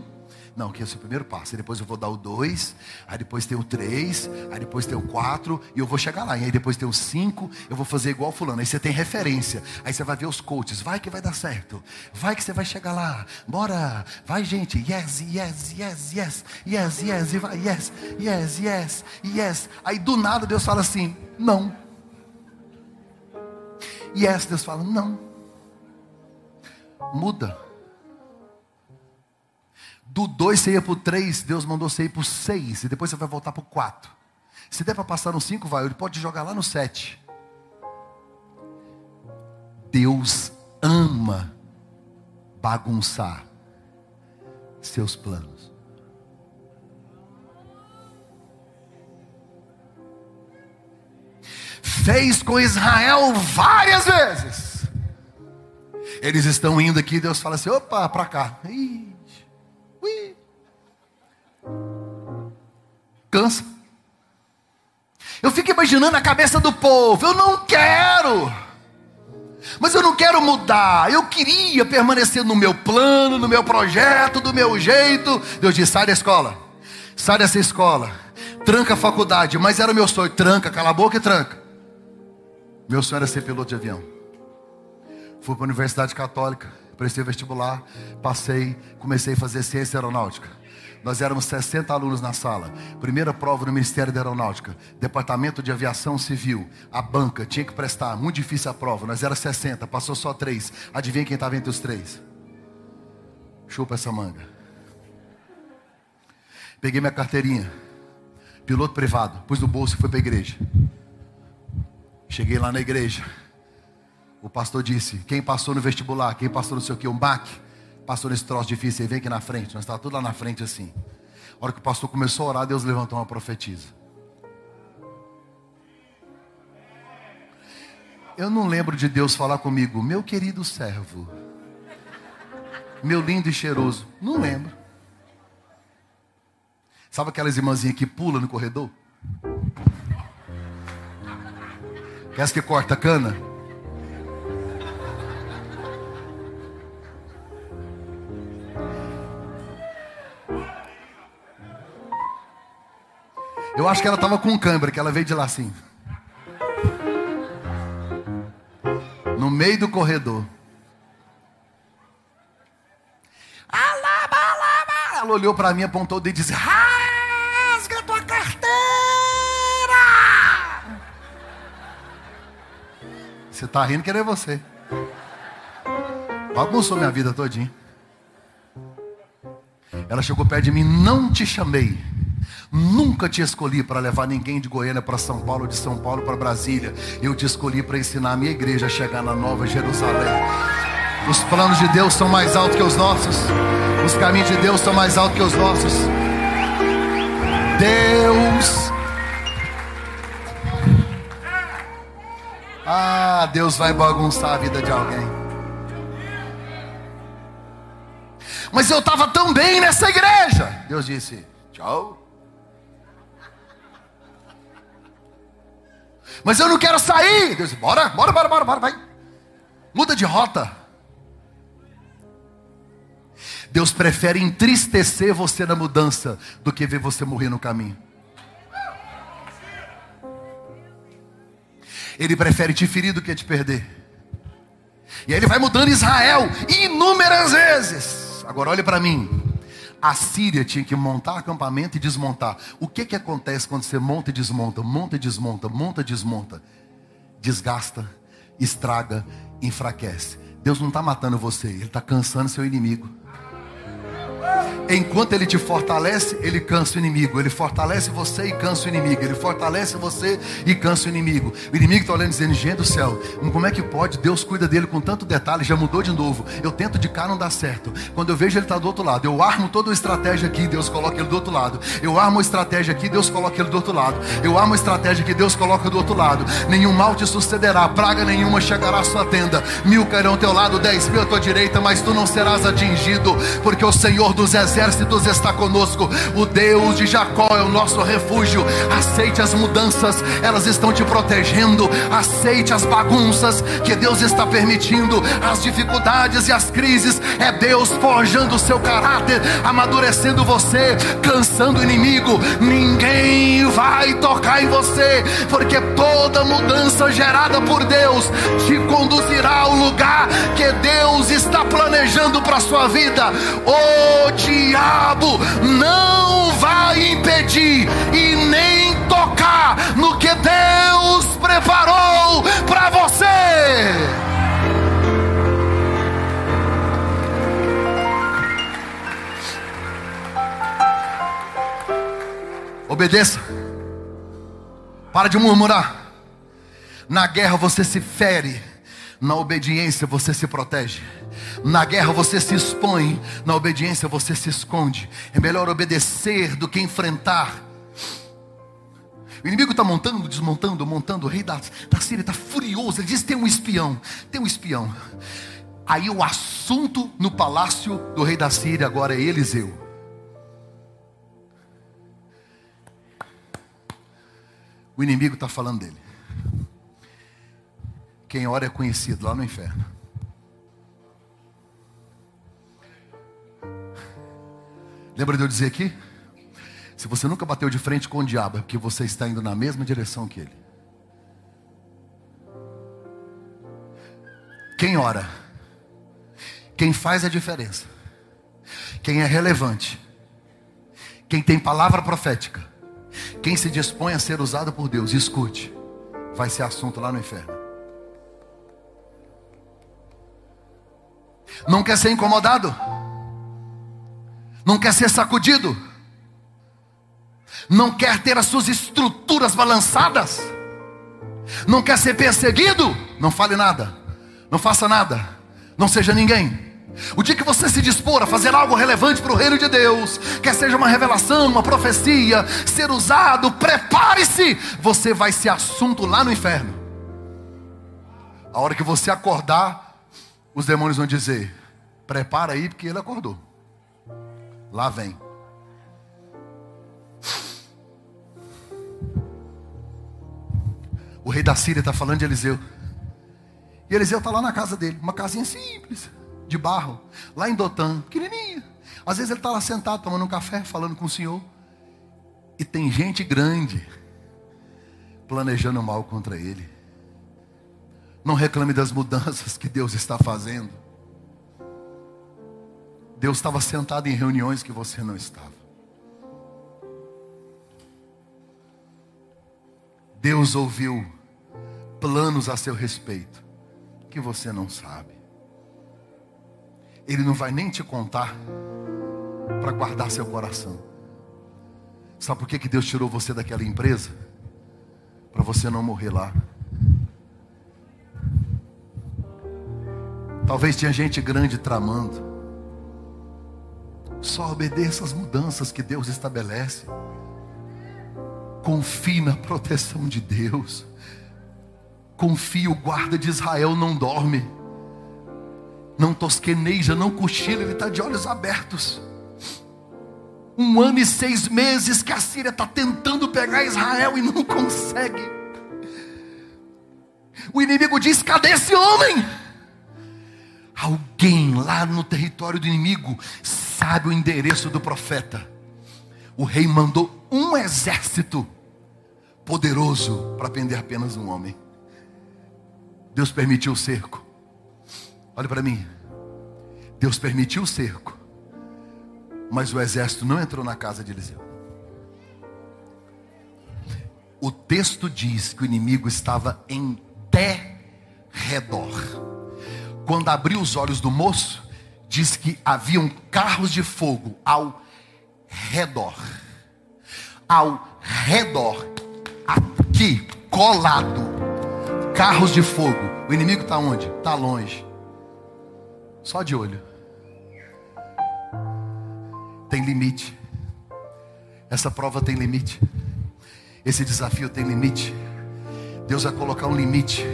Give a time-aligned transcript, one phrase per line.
[0.55, 1.53] não, que esse é o primeiro passo.
[1.53, 2.75] Aí depois eu vou dar o 2,
[3.07, 6.37] aí depois tem o 3, aí depois tem o 4, e eu vou chegar lá.
[6.37, 8.61] E aí depois tem o 5, eu vou fazer igual fulano.
[8.61, 9.61] Aí você tem referência.
[9.83, 10.81] Aí você vai ver os coaches.
[10.81, 11.83] Vai que vai dar certo.
[12.13, 13.25] Vai que você vai chegar lá.
[13.45, 14.05] Bora.
[14.25, 14.79] Vai, gente.
[14.79, 16.45] Yes, yes, yes, yes.
[16.65, 17.33] Yes, yes.
[17.33, 19.69] E vai, yes, yes, yes, yes.
[19.83, 21.75] Aí do nada Deus fala assim: não.
[24.15, 25.19] Yes, Deus fala: não.
[27.13, 27.64] Muda.
[30.15, 32.88] Do 2 você ia para o 3, Deus mandou você ir para o 6, e
[32.88, 34.10] depois você vai voltar para o 4.
[34.69, 37.21] Se der para passar no 5, vai, ele pode jogar lá no 7.
[39.91, 41.54] Deus ama
[42.62, 43.43] bagunçar
[44.82, 45.69] seus planos.
[51.82, 54.88] Fez com Israel várias vezes.
[56.21, 58.60] Eles estão indo aqui, Deus fala assim: opa, para cá.
[58.69, 59.14] Ih,
[60.05, 60.35] Ui.
[63.31, 63.65] Cansa.
[65.41, 67.25] Eu fico imaginando a cabeça do povo.
[67.25, 68.51] Eu não quero.
[69.79, 71.11] Mas eu não quero mudar.
[71.11, 75.39] Eu queria permanecer no meu plano, no meu projeto, do meu jeito.
[75.59, 76.55] Deus disse: sai da escola.
[77.15, 78.11] Sai dessa escola.
[78.63, 79.57] Tranca a faculdade.
[79.57, 80.29] Mas era o meu sonho.
[80.29, 81.61] Tranca, cala a boca e tranca.
[82.87, 84.03] Meu sonho era ser piloto de avião.
[85.41, 87.84] Fui para a Universidade Católica prestei vestibular,
[88.21, 90.49] passei, comecei a fazer ciência aeronáutica.
[91.05, 92.73] Nós éramos 60 alunos na sala.
[92.99, 94.75] Primeira prova no Ministério da Aeronáutica.
[94.99, 96.67] Departamento de Aviação Civil.
[96.91, 98.15] A banca tinha que prestar.
[98.15, 99.05] Muito difícil a prova.
[99.05, 100.73] Nós éramos 60, passou só três.
[100.91, 102.19] Adivinha quem estava entre os três?
[103.67, 104.49] Chupa essa manga.
[106.81, 107.71] Peguei minha carteirinha.
[108.65, 109.43] Piloto privado.
[109.43, 110.58] Pus no bolso e fui para a igreja.
[112.27, 113.23] Cheguei lá na igreja.
[114.45, 117.60] O pastor disse: quem passou no vestibular, quem passou no seu que, um baque,
[118.05, 119.73] passou nesse troço difícil, vem aqui na frente.
[119.73, 120.93] Nós estávamos tudo lá na frente assim.
[121.60, 123.88] A hora que o pastor começou a orar, Deus levantou uma profetisa.
[128.38, 131.27] Eu não lembro de Deus falar comigo, meu querido servo,
[133.03, 134.05] meu lindo e cheiroso.
[134.21, 134.71] Não lembro.
[137.10, 138.91] Sabe aquelas irmãzinhas que pula no corredor?
[142.29, 143.54] Aquelas que corta cana?
[153.77, 155.73] Eu acho que ela estava com câimbra, que ela veio de lá assim.
[159.38, 160.45] No meio do corredor.
[165.13, 168.65] Ela olhou para mim, apontou o dedo e disse: Rasga tua carteira!
[173.51, 174.61] Você está rindo, querer você.
[176.55, 177.71] Bagunçou minha vida todinha.
[180.07, 181.97] Ela chegou perto de mim, não te chamei
[182.71, 186.36] Nunca te escolhi para levar ninguém de Goiânia para São Paulo, de São Paulo para
[186.36, 186.93] Brasília.
[187.21, 190.28] Eu te escolhi para ensinar a minha igreja a chegar na Nova Jerusalém.
[191.30, 193.38] Os planos de Deus são mais altos que os nossos.
[194.06, 195.93] Os caminhos de Deus são mais altos que os nossos.
[197.80, 198.91] Deus.
[202.86, 205.28] Ah, Deus vai bagunçar a vida de alguém.
[208.71, 210.86] Mas eu estava tão bem nessa igreja.
[210.88, 212.24] Deus disse: Tchau.
[216.45, 217.55] Mas eu não quero sair.
[217.55, 218.95] Deus bora, bora, bora, bora, bora, vai.
[219.91, 220.71] Muda de rota.
[223.71, 227.97] Deus prefere entristecer você na mudança do que ver você morrer no caminho.
[232.19, 233.84] Ele prefere te ferir do que te perder.
[235.27, 238.45] E aí ele vai mudando Israel inúmeras vezes.
[238.47, 239.44] Agora olhe para mim.
[240.05, 242.57] A Síria tinha que montar acampamento e desmontar.
[242.79, 246.61] O que, que acontece quando você monta e desmonta, monta e desmonta, monta e desmonta?
[247.41, 248.07] Desgasta,
[248.59, 249.25] estraga,
[249.63, 250.37] enfraquece.
[250.61, 253.09] Deus não está matando você, Ele está cansando seu inimigo.
[254.87, 257.39] Enquanto ele te fortalece, ele cansa o inimigo.
[257.39, 259.23] Ele fortalece você e cansa o inimigo.
[259.23, 261.51] Ele fortalece você e cansa o inimigo.
[261.73, 263.19] O inimigo está olhando dizendo: Gente do céu,
[263.51, 264.17] como é que pode?
[264.19, 266.45] Deus cuida dele com tanto detalhe, já mudou de novo.
[266.61, 267.91] Eu tento de cá, não dá certo.
[268.13, 270.87] Quando eu vejo ele está do outro lado, eu armo toda a estratégia aqui, Deus
[270.87, 271.79] coloca ele do outro lado.
[272.01, 274.19] Eu armo a estratégia aqui, Deus coloca ele do outro lado.
[274.43, 276.45] Eu armo a estratégia aqui, Deus coloca do outro lado.
[276.69, 279.63] Nenhum mal te sucederá, praga nenhuma chegará à sua tenda.
[279.83, 283.35] Mil cairão ao teu lado, dez mil à tua direita, mas tu não serás atingido,
[283.63, 286.08] porque o Senhor dos exércitos está conosco.
[286.36, 288.63] O Deus de Jacó é o nosso refúgio.
[288.95, 291.89] Aceite as mudanças, elas estão te protegendo.
[292.12, 297.19] Aceite as bagunças que Deus está permitindo, as dificuldades e as crises.
[297.39, 302.39] É Deus forjando o seu caráter, amadurecendo você, cansando o inimigo.
[302.62, 308.29] Ninguém vai tocar em você, porque toda mudança gerada por Deus
[308.67, 313.34] te conduzirá ao lugar que Deus está planejando para sua vida.
[313.65, 323.25] O dia diabo não vai impedir e nem tocar no que Deus preparou para você.
[332.87, 333.39] Obedeça.
[335.11, 335.95] Para de murmurar.
[337.07, 338.61] Na guerra você se fere,
[339.25, 341.01] na obediência você se protege.
[341.63, 345.09] Na guerra você se expõe, na obediência você se esconde.
[345.33, 347.61] É melhor obedecer do que enfrentar.
[349.43, 351.25] O inimigo está montando, desmontando, montando.
[351.25, 351.59] O rei da,
[351.89, 353.01] da Síria está furioso.
[353.01, 353.99] Ele diz: tem um espião,
[354.31, 354.93] tem um espião.
[355.88, 359.83] Aí o assunto no palácio do rei da Síria agora é Eliseu.
[364.97, 366.04] O inimigo está falando dele.
[368.27, 369.85] Quem ora é conhecido lá no inferno.
[375.15, 375.93] Lembra de eu dizer aqui?
[376.97, 379.55] Se você nunca bateu de frente com o diabo, é porque você está indo na
[379.55, 380.65] mesma direção que ele.
[384.77, 385.29] Quem ora,
[386.75, 387.85] quem faz a diferença,
[389.01, 390.01] quem é relevante,
[391.29, 392.61] quem tem palavra profética,
[393.41, 395.73] quem se dispõe a ser usado por Deus, escute,
[396.35, 397.54] vai ser assunto lá no inferno.
[401.67, 402.73] Não quer ser incomodado?
[404.65, 405.78] não quer ser sacudido,
[407.69, 410.41] não quer ter as suas estruturas balançadas,
[411.67, 413.95] não quer ser perseguido, não fale nada,
[414.49, 415.38] não faça nada,
[415.78, 416.65] não seja ninguém.
[417.15, 420.17] O dia que você se dispor a fazer algo relevante para o reino de Deus,
[420.41, 426.32] quer seja uma revelação, uma profecia, ser usado, prepare-se, você vai ser assunto lá no
[426.32, 426.73] inferno.
[428.51, 429.84] A hora que você acordar,
[430.55, 431.53] os demônios vão dizer:
[432.07, 433.37] prepara aí, porque ele acordou.
[434.71, 435.15] Lá vem.
[441.23, 442.57] O rei da Síria está falando de Eliseu.
[443.89, 446.09] E Eliseu está lá na casa dele, uma casinha simples,
[446.47, 447.01] de barro,
[447.35, 448.63] lá em Dotã, pequenininha.
[449.05, 451.41] Às vezes ele está lá sentado, tomando um café, falando com o Senhor.
[452.57, 453.87] E tem gente grande
[455.27, 456.74] planejando mal contra ele.
[458.25, 460.71] Não reclame das mudanças que Deus está fazendo.
[463.17, 465.53] Deus estava sentado em reuniões que você não estava.
[470.19, 471.05] Deus ouviu
[472.01, 473.43] planos a seu respeito
[474.09, 475.13] que você não sabe.
[477.07, 478.35] Ele não vai nem te contar
[479.61, 480.79] para guardar seu coração.
[482.17, 484.09] Sabe por que, que Deus tirou você daquela empresa?
[485.31, 486.33] Para você não morrer lá.
[490.47, 492.23] Talvez tinha gente grande tramando.
[494.21, 496.86] Só obedeça as mudanças que Deus estabelece.
[498.63, 500.86] Confie na proteção de Deus.
[502.15, 504.47] Confie, o guarda de Israel não dorme.
[505.97, 509.01] Não tosqueneja, não cochila, ele está de olhos abertos.
[510.58, 515.21] Um ano e seis meses que a Síria está tentando pegar Israel e não consegue.
[517.53, 519.44] O inimigo diz: cadê esse homem?
[520.75, 525.49] Alguém lá no território do inimigo sabe o endereço do profeta.
[526.35, 528.45] O rei mandou um exército
[529.45, 531.55] poderoso para prender apenas um homem.
[533.13, 534.25] Deus permitiu o cerco.
[535.35, 535.85] Olha para mim.
[536.99, 538.17] Deus permitiu o cerco.
[539.49, 541.39] Mas o exército não entrou na casa de Eliseu.
[544.41, 546.99] O texto diz que o inimigo estava em
[548.29, 549.34] redor
[550.05, 551.63] quando abriu os olhos do moço,
[552.07, 554.81] diz que haviam carros de fogo ao
[555.47, 556.15] redor.
[557.47, 558.85] Ao redor,
[559.47, 561.21] aqui, colado,
[562.15, 563.15] carros de fogo.
[563.29, 564.07] O inimigo está onde?
[564.07, 564.85] Está longe.
[566.23, 566.81] Só de olho.
[569.69, 570.37] Tem limite.
[571.69, 572.79] Essa prova tem limite.
[573.83, 575.13] Esse desafio tem limite.
[576.07, 577.25] Deus vai colocar um limite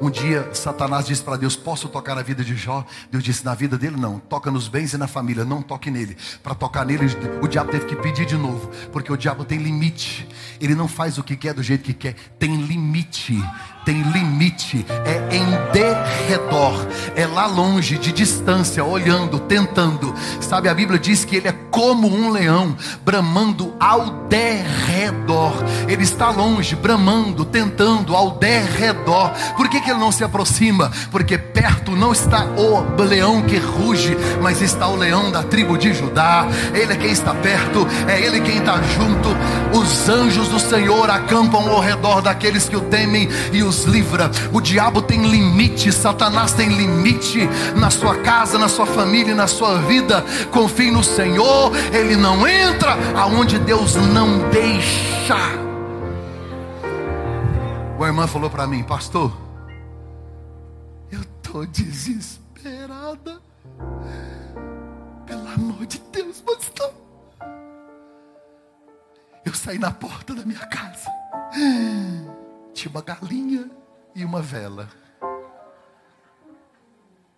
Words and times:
um 0.00 0.10
dia 0.10 0.50
Satanás 0.52 1.06
disse 1.06 1.22
para 1.22 1.36
Deus: 1.36 1.56
Posso 1.56 1.88
tocar 1.88 2.14
na 2.14 2.22
vida 2.22 2.44
de 2.44 2.54
Jó? 2.56 2.84
Deus 3.10 3.22
disse: 3.22 3.44
Na 3.44 3.54
vida 3.54 3.76
dele 3.76 3.96
não, 3.96 4.18
toca 4.18 4.50
nos 4.50 4.68
bens 4.68 4.92
e 4.92 4.98
na 4.98 5.06
família, 5.06 5.44
não 5.44 5.62
toque 5.62 5.90
nele. 5.90 6.16
Para 6.42 6.54
tocar 6.54 6.84
nele, 6.84 7.06
o 7.40 7.48
diabo 7.48 7.70
teve 7.70 7.86
que 7.86 7.96
pedir 7.96 8.26
de 8.26 8.36
novo, 8.36 8.70
porque 8.92 9.12
o 9.12 9.16
diabo 9.16 9.44
tem 9.44 9.58
limite. 9.58 10.28
Ele 10.60 10.74
não 10.74 10.88
faz 10.88 11.18
o 11.18 11.22
que 11.22 11.36
quer 11.36 11.54
do 11.54 11.62
jeito 11.62 11.84
que 11.84 11.94
quer, 11.94 12.14
tem 12.38 12.56
limite 12.56 13.42
tem 13.84 14.02
limite, 14.02 14.86
é 15.04 15.36
em 15.36 15.72
derredor, 15.72 16.86
é 17.16 17.26
lá 17.26 17.46
longe, 17.46 17.98
de 17.98 18.12
distância, 18.12 18.84
olhando, 18.84 19.40
tentando. 19.40 20.14
Sabe, 20.40 20.68
a 20.68 20.74
Bíblia 20.74 20.98
diz 20.98 21.24
que 21.24 21.36
ele 21.36 21.48
é 21.48 21.52
como 21.70 22.06
um 22.06 22.30
leão, 22.30 22.76
bramando 23.04 23.74
ao 23.80 24.26
derredor. 24.28 25.52
Ele 25.88 26.02
está 26.02 26.30
longe, 26.30 26.76
bramando, 26.76 27.44
tentando 27.44 28.14
ao 28.14 28.32
derredor. 28.38 29.30
Por 29.56 29.68
que, 29.68 29.80
que 29.82 29.90
ele 29.90 29.98
não 29.98 30.12
se 30.12 30.24
aproxima? 30.24 30.90
Porque 31.10 31.36
perto 31.36 31.92
não 31.92 32.12
está 32.12 32.44
o 32.44 33.02
leão 33.02 33.42
que 33.42 33.58
ruge, 33.58 34.16
mas 34.40 34.62
está 34.62 34.88
o 34.88 34.96
leão 34.96 35.30
da 35.30 35.42
tribo 35.42 35.76
de 35.76 35.92
Judá. 35.92 36.46
Ele 36.72 36.92
é 36.92 36.96
quem 36.96 37.10
está 37.10 37.34
perto, 37.34 37.86
é 38.08 38.24
ele 38.24 38.40
quem 38.40 38.58
está 38.58 38.80
junto. 38.82 39.28
Os 39.76 40.08
anjos 40.08 40.48
do 40.48 40.58
Senhor 40.58 41.10
acampam 41.10 41.68
ao 41.68 41.80
redor 41.80 42.22
daqueles 42.22 42.68
que 42.68 42.76
o 42.76 42.80
temem 42.80 43.28
e 43.52 43.62
os 43.62 43.84
livra. 43.84 44.30
O 44.52 44.60
diabo 44.60 45.02
tem 45.02 45.26
limite, 45.26 45.92
Satanás 45.92 46.52
tem 46.52 46.68
limite 46.68 47.48
na 47.76 47.90
sua 47.90 48.16
casa, 48.16 48.58
na 48.58 48.68
sua 48.68 48.86
família, 48.86 49.34
na 49.34 49.46
sua 49.46 49.78
vida. 49.78 50.24
Confie 50.50 50.90
no 50.90 51.02
Senhor, 51.02 51.72
ele 51.92 52.16
não 52.16 52.46
entra 52.46 52.96
aonde 53.16 53.58
Deus 53.58 53.96
não 53.96 54.38
deixa. 54.50 55.62
Uma 57.96 58.06
irmã 58.06 58.26
falou 58.26 58.50
para 58.50 58.66
mim, 58.66 58.82
pastor, 58.82 59.32
estou 61.52 61.66
desesperada. 61.66 63.42
Pelo 65.26 65.48
amor 65.48 65.84
de 65.84 65.98
Deus, 65.98 66.40
pastor. 66.40 66.94
Eu 69.44 69.52
saí 69.52 69.78
na 69.78 69.90
porta 69.90 70.34
da 70.34 70.46
minha 70.46 70.66
casa 70.66 71.10
tinha 72.72 72.90
uma 72.90 73.02
galinha 73.02 73.70
e 74.14 74.24
uma 74.24 74.40
vela. 74.40 74.88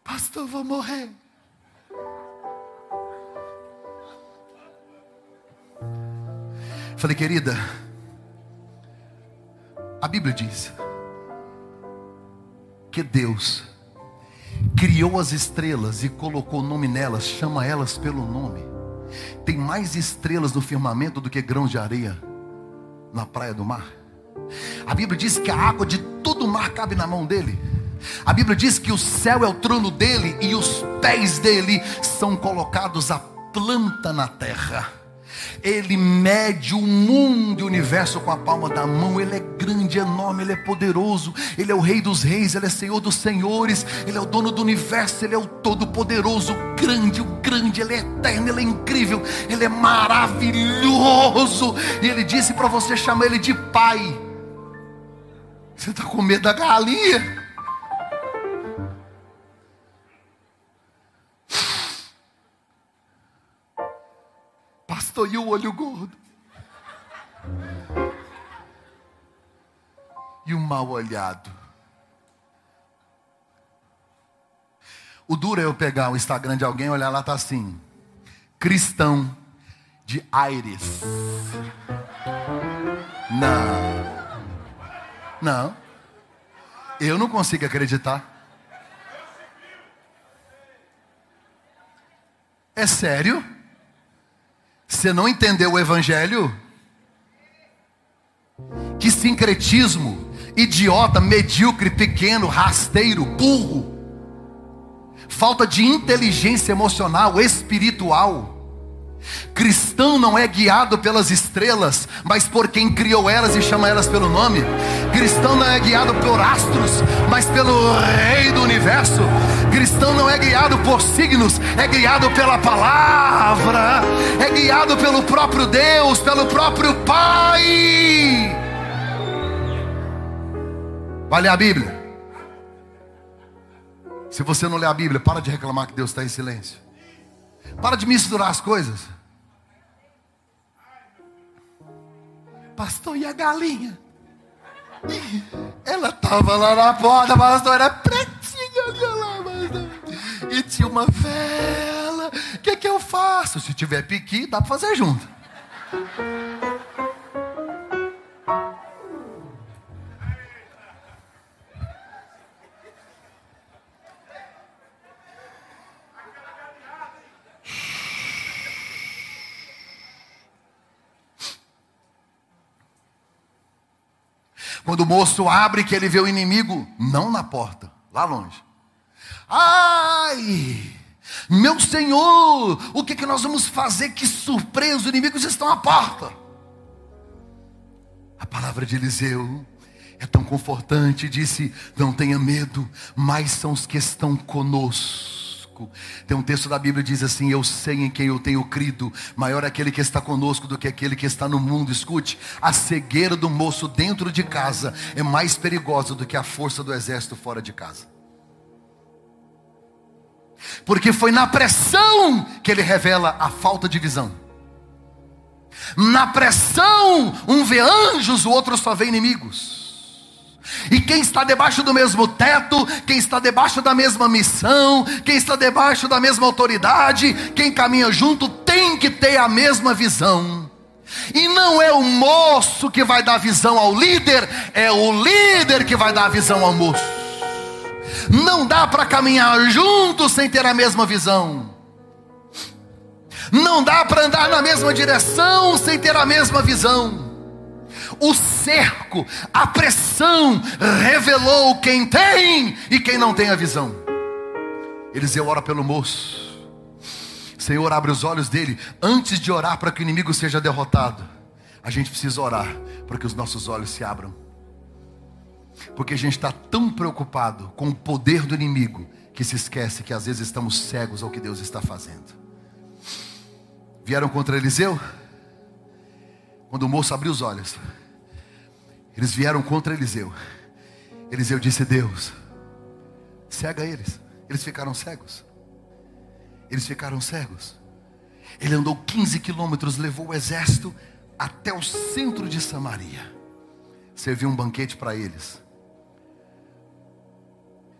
Pastor, 0.04 0.46
vou 0.46 0.62
morrer. 0.62 1.10
Falei, 6.96 7.16
querida, 7.16 7.52
a 10.00 10.06
Bíblia 10.06 10.32
diz 10.32 10.72
que 12.92 13.02
Deus 13.02 13.73
criou 14.76 15.18
as 15.18 15.32
estrelas 15.32 16.04
e 16.04 16.08
colocou 16.08 16.62
nome 16.62 16.88
nelas, 16.88 17.24
chama 17.24 17.64
elas 17.64 17.96
pelo 17.96 18.26
nome. 18.26 18.62
Tem 19.44 19.56
mais 19.56 19.94
estrelas 19.94 20.52
no 20.52 20.60
firmamento 20.60 21.20
do 21.20 21.30
que 21.30 21.40
grãos 21.40 21.70
de 21.70 21.78
areia 21.78 22.18
na 23.12 23.24
praia 23.24 23.54
do 23.54 23.64
mar. 23.64 23.86
A 24.86 24.94
Bíblia 24.94 25.16
diz 25.16 25.38
que 25.38 25.50
a 25.50 25.56
água 25.56 25.86
de 25.86 25.98
todo 25.98 26.44
o 26.44 26.48
mar 26.48 26.70
cabe 26.70 26.94
na 26.94 27.06
mão 27.06 27.24
dele. 27.24 27.58
A 28.26 28.32
Bíblia 28.32 28.56
diz 28.56 28.78
que 28.78 28.92
o 28.92 28.98
céu 28.98 29.44
é 29.44 29.48
o 29.48 29.54
trono 29.54 29.90
dele 29.90 30.36
e 30.40 30.54
os 30.54 30.84
pés 31.00 31.38
dele 31.38 31.80
são 32.02 32.36
colocados 32.36 33.10
a 33.10 33.18
planta 33.18 34.12
na 34.12 34.26
terra. 34.26 34.92
Ele 35.62 35.96
mede 35.96 36.74
o 36.74 36.80
mundo 36.80 37.60
e 37.60 37.62
o 37.62 37.66
universo 37.66 38.20
com 38.20 38.30
a 38.30 38.36
palma 38.36 38.68
da 38.68 38.86
mão. 38.86 39.20
Ele 39.20 39.36
é 39.36 39.40
grande, 39.64 39.98
enorme, 39.98 40.42
ele 40.42 40.52
é 40.52 40.56
poderoso. 40.56 41.32
Ele 41.56 41.72
é 41.72 41.74
o 41.74 41.80
Rei 41.80 42.02
dos 42.02 42.22
Reis, 42.22 42.54
ele 42.54 42.66
é 42.66 42.70
Senhor 42.70 43.00
dos 43.00 43.14
Senhores. 43.14 43.86
Ele 44.06 44.18
é 44.18 44.20
o 44.20 44.26
dono 44.26 44.52
do 44.52 44.60
universo, 44.60 45.24
ele 45.24 45.34
é 45.34 45.38
o 45.38 45.46
Todo-Poderoso, 45.46 46.54
grande, 46.78 47.22
o 47.22 47.24
grande. 47.40 47.80
Ele 47.80 47.94
é 47.94 47.98
eterno, 47.98 48.48
ele 48.48 48.60
é 48.60 48.64
incrível, 48.64 49.22
ele 49.48 49.64
é 49.64 49.68
maravilhoso. 49.68 51.74
E 52.02 52.08
ele 52.08 52.24
disse 52.24 52.52
para 52.52 52.68
você 52.68 52.96
chamar 52.96 53.26
ele 53.26 53.38
de 53.38 53.54
Pai. 53.54 53.98
Você 55.74 55.90
está 55.90 56.04
com 56.04 56.22
medo 56.22 56.42
da 56.42 56.52
galinha? 56.52 57.42
Pastor, 64.86 65.32
e 65.32 65.38
o 65.38 65.48
olho 65.48 65.72
gordo? 65.72 66.12
E 70.46 70.54
o 70.54 70.60
mal 70.60 70.88
olhado? 70.88 71.50
O 75.26 75.36
duro 75.36 75.60
é 75.60 75.64
eu 75.64 75.74
pegar 75.74 76.10
o 76.10 76.16
Instagram 76.16 76.56
de 76.56 76.64
alguém 76.64 76.86
e 76.86 76.90
olhar 76.90 77.08
lá, 77.08 77.22
tá 77.22 77.32
assim. 77.32 77.80
Cristão 78.58 79.34
de 80.04 80.24
Aires. 80.30 81.00
Não. 83.30 83.94
Não. 85.40 85.76
Eu 87.00 87.18
não 87.18 87.28
consigo 87.28 87.64
acreditar. 87.64 88.34
É 92.76 92.86
sério? 92.86 93.44
Você 94.86 95.12
não 95.12 95.28
entendeu 95.28 95.72
o 95.72 95.78
evangelho? 95.78 96.54
Que 99.00 99.10
sincretismo, 99.10 100.13
idiota, 100.56 101.20
medíocre, 101.20 101.90
pequeno, 101.90 102.46
rasteiro, 102.46 103.24
burro 103.24 103.94
falta 105.34 105.66
de 105.66 105.84
inteligência 105.84 106.72
emocional, 106.72 107.40
espiritual. 107.40 108.52
Cristão 109.54 110.18
não 110.18 110.38
é 110.38 110.46
guiado 110.46 110.98
pelas 110.98 111.30
estrelas, 111.30 112.06
mas 112.22 112.46
por 112.46 112.68
quem 112.68 112.92
criou 112.92 113.28
elas 113.28 113.56
e 113.56 113.62
chama 113.62 113.88
elas 113.88 114.06
pelo 114.06 114.28
nome. 114.28 114.62
Cristão 115.12 115.56
não 115.56 115.66
é 115.66 115.80
guiado 115.80 116.14
por 116.14 116.38
astros, 116.38 117.02
mas 117.30 117.46
pelo 117.46 117.92
Rei 117.98 118.52
do 118.52 118.62
universo. 118.62 119.22
Cristão 119.72 120.12
não 120.14 120.28
é 120.28 120.38
guiado 120.38 120.76
por 120.78 121.00
signos, 121.00 121.58
é 121.76 121.86
guiado 121.88 122.30
pela 122.32 122.58
palavra, 122.58 124.02
é 124.38 124.50
guiado 124.50 124.96
pelo 124.98 125.22
próprio 125.22 125.66
Deus, 125.66 126.18
pelo 126.20 126.46
próprio 126.46 126.94
Pai. 127.06 128.63
Vale 131.28 131.48
a 131.48 131.56
Bíblia. 131.56 132.04
Se 134.30 134.42
você 134.42 134.68
não 134.68 134.76
lê 134.76 134.86
a 134.86 134.94
Bíblia, 134.94 135.20
para 135.20 135.40
de 135.40 135.50
reclamar 135.50 135.86
que 135.86 135.94
Deus 135.94 136.10
está 136.10 136.24
em 136.24 136.28
silêncio. 136.28 136.78
Para 137.80 137.96
de 137.96 138.06
misturar 138.06 138.50
as 138.50 138.60
coisas. 138.60 139.06
Pastor, 142.76 143.16
e 143.16 143.24
a 143.24 143.32
galinha? 143.32 143.98
Ela 145.84 146.08
estava 146.08 146.56
lá 146.56 146.74
na 146.74 146.94
porta, 146.94 147.36
pastor, 147.36 147.74
era 147.74 147.90
pretinha 147.90 148.82
ali 148.88 149.00
lá, 149.00 149.42
pastor. 149.42 150.50
E 150.50 150.62
tinha 150.62 150.88
uma 150.88 151.06
vela. 151.06 152.28
O 152.54 152.58
que, 152.58 152.76
que 152.76 152.88
eu 152.88 152.98
faço? 152.98 153.60
Se 153.60 153.74
tiver 153.74 154.02
piqui, 154.02 154.46
dá 154.46 154.58
para 154.58 154.68
fazer 154.68 154.96
junto. 154.96 155.28
Quando 174.84 175.00
o 175.00 175.06
moço 175.06 175.48
abre, 175.48 175.84
que 175.84 175.94
ele 175.94 176.08
vê 176.08 176.20
o 176.20 176.28
inimigo, 176.28 176.86
não 176.98 177.30
na 177.30 177.42
porta, 177.42 177.90
lá 178.12 178.24
longe. 178.24 178.62
Ai, 179.48 180.92
meu 181.48 181.80
Senhor, 181.80 182.78
o 182.92 183.04
que, 183.04 183.14
que 183.14 183.26
nós 183.26 183.42
vamos 183.42 183.66
fazer? 183.66 184.10
Que 184.10 184.26
surpresa, 184.26 184.96
os 184.96 185.06
inimigos 185.06 185.44
estão 185.44 185.68
à 185.68 185.76
porta. 185.76 186.30
A 188.38 188.46
palavra 188.46 188.84
de 188.84 188.96
Eliseu 188.96 189.64
é 190.18 190.26
tão 190.26 190.44
confortante, 190.44 191.28
disse: 191.28 191.72
Não 191.96 192.12
tenha 192.12 192.38
medo, 192.38 192.88
mais 193.16 193.52
são 193.52 193.72
os 193.72 193.86
que 193.86 193.96
estão 193.96 194.36
conosco 194.36 195.43
Tem 196.26 196.36
um 196.36 196.42
texto 196.42 196.68
da 196.68 196.78
Bíblia 196.78 197.02
que 197.02 197.10
diz 197.10 197.22
assim: 197.22 197.50
Eu 197.50 197.64
sei 197.64 198.04
em 198.04 198.10
quem 198.10 198.26
eu 198.26 198.38
tenho 198.38 198.64
crido, 198.64 199.12
maior 199.34 199.64
é 199.64 199.66
aquele 199.66 199.90
que 199.90 200.00
está 200.00 200.20
conosco 200.20 200.66
do 200.66 200.78
que 200.78 200.88
aquele 200.88 201.16
que 201.16 201.26
está 201.26 201.48
no 201.48 201.58
mundo. 201.58 201.92
Escute, 201.92 202.38
a 202.60 202.72
cegueira 202.72 203.36
do 203.36 203.50
moço 203.50 203.88
dentro 203.88 204.30
de 204.30 204.42
casa 204.42 204.94
é 205.14 205.22
mais 205.22 205.56
perigosa 205.56 206.14
do 206.14 206.26
que 206.26 206.36
a 206.36 206.42
força 206.42 206.82
do 206.84 206.92
exército 206.92 207.36
fora 207.36 207.60
de 207.60 207.72
casa. 207.72 208.06
Porque 210.84 211.12
foi 211.12 211.30
na 211.30 211.46
pressão 211.46 212.44
que 212.62 212.70
ele 212.70 212.82
revela 212.82 213.36
a 213.38 213.50
falta 213.50 213.88
de 213.88 213.98
visão. 213.98 214.32
Na 215.96 216.28
pressão, 216.28 217.34
um 217.46 217.64
vê 217.64 217.80
anjos, 217.80 218.46
o 218.46 218.50
outro 218.50 218.76
só 218.76 218.94
vê 218.94 219.06
inimigos. 219.06 219.83
E 220.90 221.00
quem 221.00 221.20
está 221.20 221.44
debaixo 221.44 221.82
do 221.82 221.92
mesmo 221.92 222.26
teto, 222.26 222.86
quem 223.06 223.18
está 223.18 223.38
debaixo 223.38 223.82
da 223.82 223.94
mesma 223.94 224.28
missão, 224.28 225.04
quem 225.24 225.36
está 225.36 225.56
debaixo 225.56 226.08
da 226.08 226.18
mesma 226.18 226.46
autoridade, 226.46 227.34
quem 227.54 227.72
caminha 227.72 228.10
junto, 228.10 228.48
tem 228.48 228.96
que 228.96 229.10
ter 229.10 229.36
a 229.36 229.48
mesma 229.48 229.92
visão. 229.92 230.70
E 231.34 231.48
não 231.48 231.80
é 231.82 231.92
o 231.92 232.02
moço 232.02 232.90
que 232.90 233.04
vai 233.04 233.22
dar 233.22 233.38
visão 233.38 233.78
ao 233.78 233.94
líder, 233.94 234.48
é 234.72 234.90
o 234.90 235.22
líder 235.22 235.84
que 235.84 235.96
vai 235.96 236.12
dar 236.12 236.28
visão 236.30 236.64
ao 236.64 236.72
moço. 236.72 237.04
Não 238.30 238.66
dá 238.66 238.86
para 238.86 239.04
caminhar 239.04 239.60
juntos 239.70 240.32
sem 240.32 240.48
ter 240.48 240.64
a 240.64 240.72
mesma 240.72 241.04
visão. 241.04 241.70
Não 243.52 243.82
dá 243.82 244.04
para 244.04 244.24
andar 244.24 244.48
na 244.48 244.62
mesma 244.62 244.94
direção 244.94 245.76
sem 245.76 245.98
ter 245.98 246.16
a 246.16 246.24
mesma 246.24 246.62
visão 246.62 247.23
o 248.20 248.34
cerco, 248.34 249.26
a 249.52 249.66
pressão 249.66 250.60
revelou 251.02 251.78
quem 251.80 252.06
tem 252.06 252.76
e 252.90 253.00
quem 253.00 253.18
não 253.18 253.34
tem 253.34 253.50
a 253.50 253.56
visão. 253.56 253.94
Eliseu 255.14 255.46
ora 255.46 255.62
pelo 255.62 255.84
moço. 255.84 256.44
Senhor, 257.58 257.92
abre 257.92 258.10
os 258.10 258.24
olhos 258.24 258.48
dele 258.48 258.78
antes 259.00 259.38
de 259.38 259.50
orar 259.50 259.78
para 259.78 259.90
que 259.90 260.00
o 260.00 260.02
inimigo 260.02 260.34
seja 260.34 260.60
derrotado. 260.60 261.24
A 261.82 261.90
gente 261.90 262.10
precisa 262.10 262.40
orar 262.40 262.68
para 263.06 263.16
que 263.16 263.26
os 263.26 263.34
nossos 263.34 263.68
olhos 263.68 263.90
se 263.90 264.02
abram. 264.02 264.34
Porque 265.96 266.14
a 266.14 266.18
gente 266.18 266.32
está 266.32 266.52
tão 266.52 266.90
preocupado 266.90 267.72
com 267.76 267.88
o 267.88 267.94
poder 267.94 268.42
do 268.42 268.54
inimigo 268.54 269.06
que 269.32 269.44
se 269.44 269.56
esquece 269.56 270.02
que 270.02 270.12
às 270.12 270.26
vezes 270.26 270.46
estamos 270.46 270.78
cegos 270.78 271.22
ao 271.22 271.30
que 271.30 271.40
Deus 271.40 271.58
está 271.60 271.80
fazendo. 271.80 272.34
Vieram 274.04 274.28
contra 274.28 274.56
Eliseu? 274.56 274.98
Quando 276.68 276.84
o 276.84 276.88
moço 276.88 277.14
abriu 277.14 277.32
os 277.32 277.40
olhos, 277.40 277.76
eles 279.16 279.34
vieram 279.34 279.62
contra 279.62 279.94
Eliseu. 279.94 280.32
Eliseu 281.30 281.58
disse: 281.58 281.84
Deus, 281.84 282.32
cega 283.48 283.84
eles. 283.84 284.20
Eles 284.48 284.62
ficaram 284.62 284.92
cegos. 284.92 285.44
Eles 286.70 286.86
ficaram 286.86 287.20
cegos. 287.20 287.78
Ele 288.60 288.74
andou 288.74 288.96
15 288.96 289.40
quilômetros, 289.40 289.96
levou 289.96 290.28
o 290.28 290.34
exército 290.34 290.94
até 291.38 291.72
o 291.72 291.82
centro 291.82 292.48
de 292.48 292.60
Samaria. 292.60 293.32
Serviu 294.14 294.48
um 294.48 294.56
banquete 294.56 294.96
para 294.96 295.14
eles. 295.16 295.62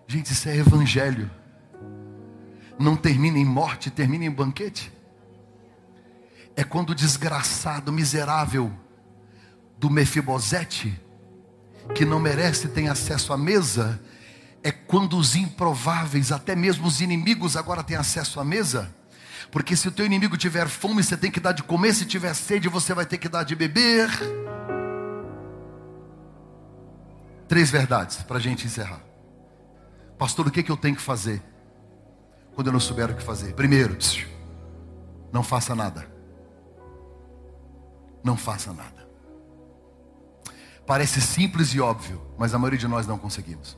Gente, 0.06 0.32
isso 0.32 0.48
é 0.48 0.56
evangelho. 0.56 1.30
Não 2.78 2.96
termina 2.96 3.38
em 3.38 3.44
morte, 3.44 3.90
termina 3.90 4.24
em 4.24 4.30
banquete 4.30 4.92
é 6.56 6.62
quando 6.62 6.90
o 6.90 6.94
desgraçado, 6.94 7.92
miserável 7.92 8.72
do 9.78 9.90
Mefibosete, 9.90 11.00
que 11.94 12.04
não 12.04 12.20
merece, 12.20 12.68
tem 12.68 12.88
acesso 12.88 13.32
à 13.32 13.36
mesa, 13.36 14.00
é 14.62 14.70
quando 14.70 15.16
os 15.16 15.34
improváveis, 15.34 16.30
até 16.30 16.54
mesmo 16.54 16.86
os 16.86 17.00
inimigos, 17.00 17.56
agora 17.56 17.82
têm 17.82 17.96
acesso 17.96 18.38
à 18.38 18.44
mesa. 18.44 18.94
Porque 19.50 19.76
se 19.76 19.88
o 19.88 19.92
teu 19.92 20.06
inimigo 20.06 20.36
tiver 20.36 20.68
fome, 20.68 21.02
você 21.02 21.16
tem 21.16 21.30
que 21.30 21.40
dar 21.40 21.52
de 21.52 21.62
comer, 21.62 21.94
se 21.94 22.04
tiver 22.04 22.34
sede, 22.34 22.68
você 22.68 22.94
vai 22.94 23.04
ter 23.04 23.18
que 23.18 23.28
dar 23.28 23.42
de 23.42 23.54
beber. 23.54 24.08
Três 27.48 27.70
verdades 27.70 28.18
para 28.18 28.36
a 28.36 28.40
gente 28.40 28.66
encerrar. 28.66 29.00
Pastor, 30.18 30.46
o 30.46 30.50
que, 30.50 30.62
que 30.62 30.70
eu 30.70 30.76
tenho 30.76 30.96
que 30.96 31.02
fazer? 31.02 31.42
Quando 32.54 32.68
eu 32.68 32.72
não 32.72 32.80
souber 32.80 33.10
o 33.10 33.14
que 33.14 33.22
fazer. 33.22 33.52
Primeiro, 33.54 33.98
não 35.32 35.42
faça 35.42 35.74
nada 35.74 36.14
não 38.24 38.38
faça 38.38 38.72
nada. 38.72 39.03
Parece 40.86 41.20
simples 41.20 41.74
e 41.74 41.80
óbvio, 41.80 42.20
mas 42.38 42.54
a 42.54 42.58
maioria 42.58 42.78
de 42.78 42.88
nós 42.88 43.06
não 43.06 43.18
conseguimos. 43.18 43.76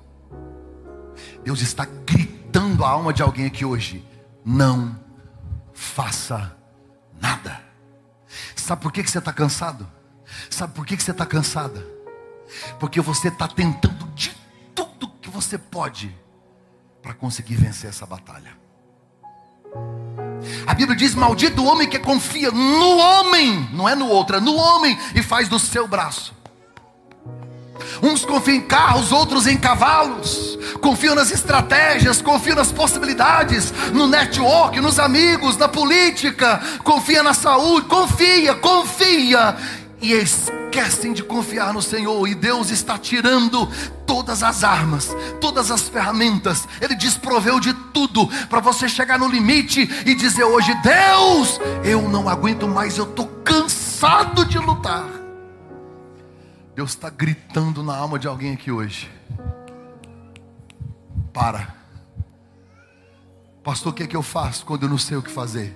Deus 1.45 1.61
está 1.61 1.85
gritando 1.85 2.85
a 2.85 2.89
alma 2.89 3.13
de 3.13 3.23
alguém 3.23 3.47
aqui 3.47 3.65
hoje: 3.65 4.05
não 4.45 4.99
faça 5.73 6.57
nada. 7.21 7.61
Sabe 8.55 8.83
por 8.83 8.93
que, 8.93 9.03
que 9.03 9.11
você 9.11 9.19
está 9.19 9.33
cansado? 9.33 9.87
Sabe 10.51 10.75
por 10.75 10.85
que, 10.85 10.97
que 10.97 11.03
você 11.03 11.13
está 11.13 11.25
cansada? 11.25 11.87
Porque 12.81 13.01
você 13.01 13.29
está 13.29 13.47
tentando 13.47 14.07
de 14.15 14.37
tudo 14.75 15.09
que 15.21 15.31
você 15.31 15.57
pode 15.57 16.15
para 17.01 17.15
conseguir 17.15 17.55
vencer 17.55 17.89
essa 17.89 18.05
batalha. 18.05 18.57
A 20.67 20.75
Bíblia 20.75 20.97
diz: 20.97 21.15
Maldito 21.15 21.63
o 21.63 21.67
homem 21.67 21.89
que 21.89 21.99
confia 21.99 22.51
no 22.51 22.99
homem, 22.99 23.69
não 23.73 23.89
é 23.89 23.95
no 23.95 24.09
outro, 24.09 24.37
é 24.37 24.41
no 24.41 24.57
homem, 24.57 24.99
e 25.15 25.23
faz 25.23 25.49
do 25.49 25.59
seu 25.59 25.87
braço. 25.87 26.36
Uns 28.03 28.25
confiam 28.25 28.57
em 28.57 28.61
carros, 28.61 29.13
outros 29.13 29.47
em 29.47 29.57
cavalos. 29.57 30.59
confio 30.81 31.15
nas 31.15 31.31
estratégias, 31.31 32.21
confio 32.21 32.55
nas 32.55 32.71
possibilidades, 32.71 33.73
no 33.93 34.07
network, 34.07 34.81
nos 34.81 34.99
amigos, 34.99 35.57
na 35.57 35.69
política, 35.69 36.61
confia 36.85 37.23
na 37.23 37.35
saúde, 37.35 37.87
confia, 37.87 38.55
confia. 38.55 39.57
E 40.01 40.13
esquecem 40.13 41.13
de 41.15 41.23
confiar 41.23 41.73
no 41.73 41.81
Senhor, 41.81 42.29
e 42.29 42.35
Deus 42.35 42.71
está 42.71 42.99
tirando 42.99 43.67
todas 44.07 44.43
as 44.43 44.63
armas, 44.63 45.17
todas 45.41 45.71
as 45.71 45.83
ferramentas, 45.83 46.69
Ele 46.81 46.95
desproveu 46.95 47.59
de 47.59 47.73
tudo, 47.93 48.29
para 48.49 48.61
você 48.61 48.89
chegar 48.89 49.19
no 49.19 49.27
limite 49.27 49.89
e 50.05 50.15
dizer 50.15 50.45
hoje: 50.45 50.75
Deus, 50.83 51.59
eu 51.83 52.03
não 52.03 52.29
aguento 52.29 52.69
mais, 52.69 52.99
eu 52.99 53.05
estou 53.05 53.27
cansado 53.43 54.45
de 54.45 54.59
lutar. 54.59 55.26
Deus 56.77 56.91
está 56.91 57.09
gritando 57.09 57.83
na 57.83 57.97
alma 57.97 58.19
de 58.19 58.29
alguém 58.29 58.53
aqui 58.53 58.71
hoje. 58.71 59.11
Para. 61.33 61.75
Pastor, 63.65 63.95
o 63.95 63.97
que 63.97 64.03
é 64.03 64.07
que 64.07 64.15
eu 64.15 64.23
faço 64.23 64.67
quando 64.67 64.83
eu 64.83 64.89
não 64.91 64.99
sei 64.99 65.17
o 65.17 65.23
que 65.23 65.31
fazer? 65.31 65.75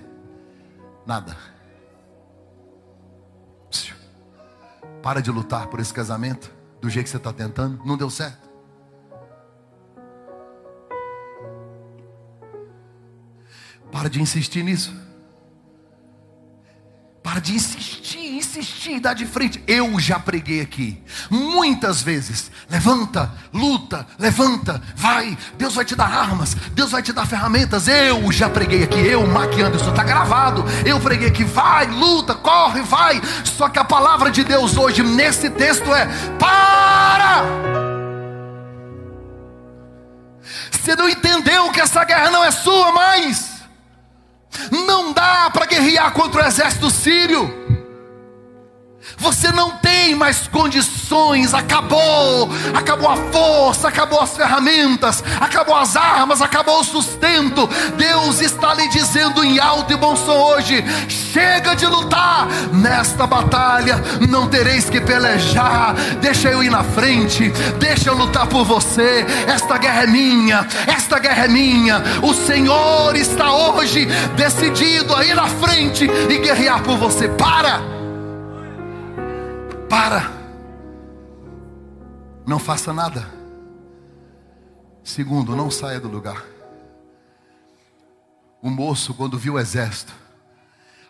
Nada. 1.03 1.35
Para 5.01 5.23
de 5.23 5.31
lutar 5.31 5.65
por 5.65 5.79
esse 5.79 5.91
casamento 5.91 6.53
do 6.79 6.87
jeito 6.87 7.05
que 7.05 7.09
você 7.09 7.17
está 7.17 7.33
tentando. 7.33 7.83
Não 7.83 7.97
deu 7.97 8.11
certo. 8.11 8.47
Para 13.91 14.07
de 14.07 14.21
insistir 14.21 14.63
nisso. 14.63 14.93
Para 17.23 17.39
de 17.39 17.53
insistir, 17.53 18.35
insistir, 18.35 18.99
dar 18.99 19.13
de 19.13 19.27
frente. 19.27 19.63
Eu 19.67 19.99
já 19.99 20.19
preguei 20.19 20.59
aqui, 20.59 21.01
muitas 21.29 22.01
vezes. 22.01 22.49
Levanta, 22.67 23.31
luta, 23.53 24.07
levanta, 24.17 24.81
vai. 24.95 25.37
Deus 25.55 25.75
vai 25.75 25.85
te 25.85 25.95
dar 25.95 26.11
armas, 26.11 26.55
Deus 26.73 26.91
vai 26.91 27.03
te 27.03 27.13
dar 27.13 27.27
ferramentas. 27.27 27.87
Eu 27.87 28.31
já 28.31 28.49
preguei 28.49 28.83
aqui, 28.83 28.99
eu, 28.99 29.25
Mac 29.27 29.53
Anderson, 29.53 29.91
está 29.91 30.03
gravado. 30.03 30.65
Eu 30.83 30.99
preguei 30.99 31.27
aqui, 31.27 31.43
vai, 31.43 31.85
luta, 31.85 32.33
corre, 32.33 32.81
vai. 32.81 33.21
Só 33.43 33.69
que 33.69 33.77
a 33.77 33.83
palavra 33.83 34.31
de 34.31 34.43
Deus 34.43 34.75
hoje, 34.75 35.03
nesse 35.03 35.47
texto, 35.51 35.93
é: 35.93 36.07
para! 36.39 37.43
Você 40.71 40.95
não 40.95 41.07
entendeu 41.07 41.71
que 41.71 41.79
essa 41.79 42.03
guerra 42.03 42.31
não 42.31 42.43
é 42.43 42.49
sua 42.49 42.91
mais. 42.91 43.50
Não 44.71 45.13
dá 45.13 45.49
para 45.51 45.65
guerrear 45.65 46.11
contra 46.13 46.43
o 46.43 46.47
exército 46.47 46.89
sírio. 46.89 47.60
Você 49.17 49.51
não 49.51 49.71
tem 49.71 50.15
mais 50.15 50.47
condições, 50.47 51.53
acabou, 51.53 52.49
acabou 52.73 53.09
a 53.09 53.17
força, 53.31 53.87
acabou 53.87 54.19
as 54.19 54.35
ferramentas, 54.35 55.23
acabou 55.39 55.75
as 55.75 55.95
armas, 55.95 56.41
acabou 56.41 56.79
o 56.79 56.83
sustento. 56.83 57.67
Deus 57.97 58.41
está 58.41 58.73
lhe 58.73 58.87
dizendo 58.89 59.43
em 59.43 59.59
alto 59.59 59.93
e 59.93 59.97
bom 59.97 60.15
som 60.15 60.31
hoje: 60.31 60.83
chega 61.09 61.75
de 61.75 61.85
lutar 61.85 62.47
nesta 62.73 63.25
batalha, 63.27 64.01
não 64.29 64.47
tereis 64.47 64.89
que 64.89 65.01
pelejar. 65.01 65.93
Deixa 66.19 66.49
eu 66.49 66.63
ir 66.63 66.69
na 66.69 66.83
frente, 66.83 67.49
deixa 67.79 68.09
eu 68.09 68.15
lutar 68.15 68.47
por 68.47 68.65
você. 68.65 69.25
Esta 69.47 69.77
guerra 69.77 70.03
é 70.03 70.07
minha, 70.07 70.67
esta 70.87 71.19
guerra 71.19 71.45
é 71.45 71.47
minha. 71.47 72.01
O 72.21 72.33
Senhor 72.33 73.15
está 73.15 73.51
hoje 73.51 74.05
decidido 74.35 75.15
a 75.15 75.25
ir 75.25 75.35
na 75.35 75.47
frente 75.47 76.05
e 76.05 76.37
guerrear 76.37 76.81
por 76.81 76.97
você. 76.97 77.27
Para! 77.29 78.00
Para. 79.91 80.21
Não 82.47 82.57
faça 82.57 82.93
nada. 82.93 83.29
Segundo, 85.03 85.53
não 85.53 85.69
saia 85.69 85.99
do 85.99 86.07
lugar. 86.07 86.45
O 88.61 88.69
moço, 88.69 89.13
quando 89.13 89.37
viu 89.37 89.55
o 89.55 89.59
exército, 89.59 90.13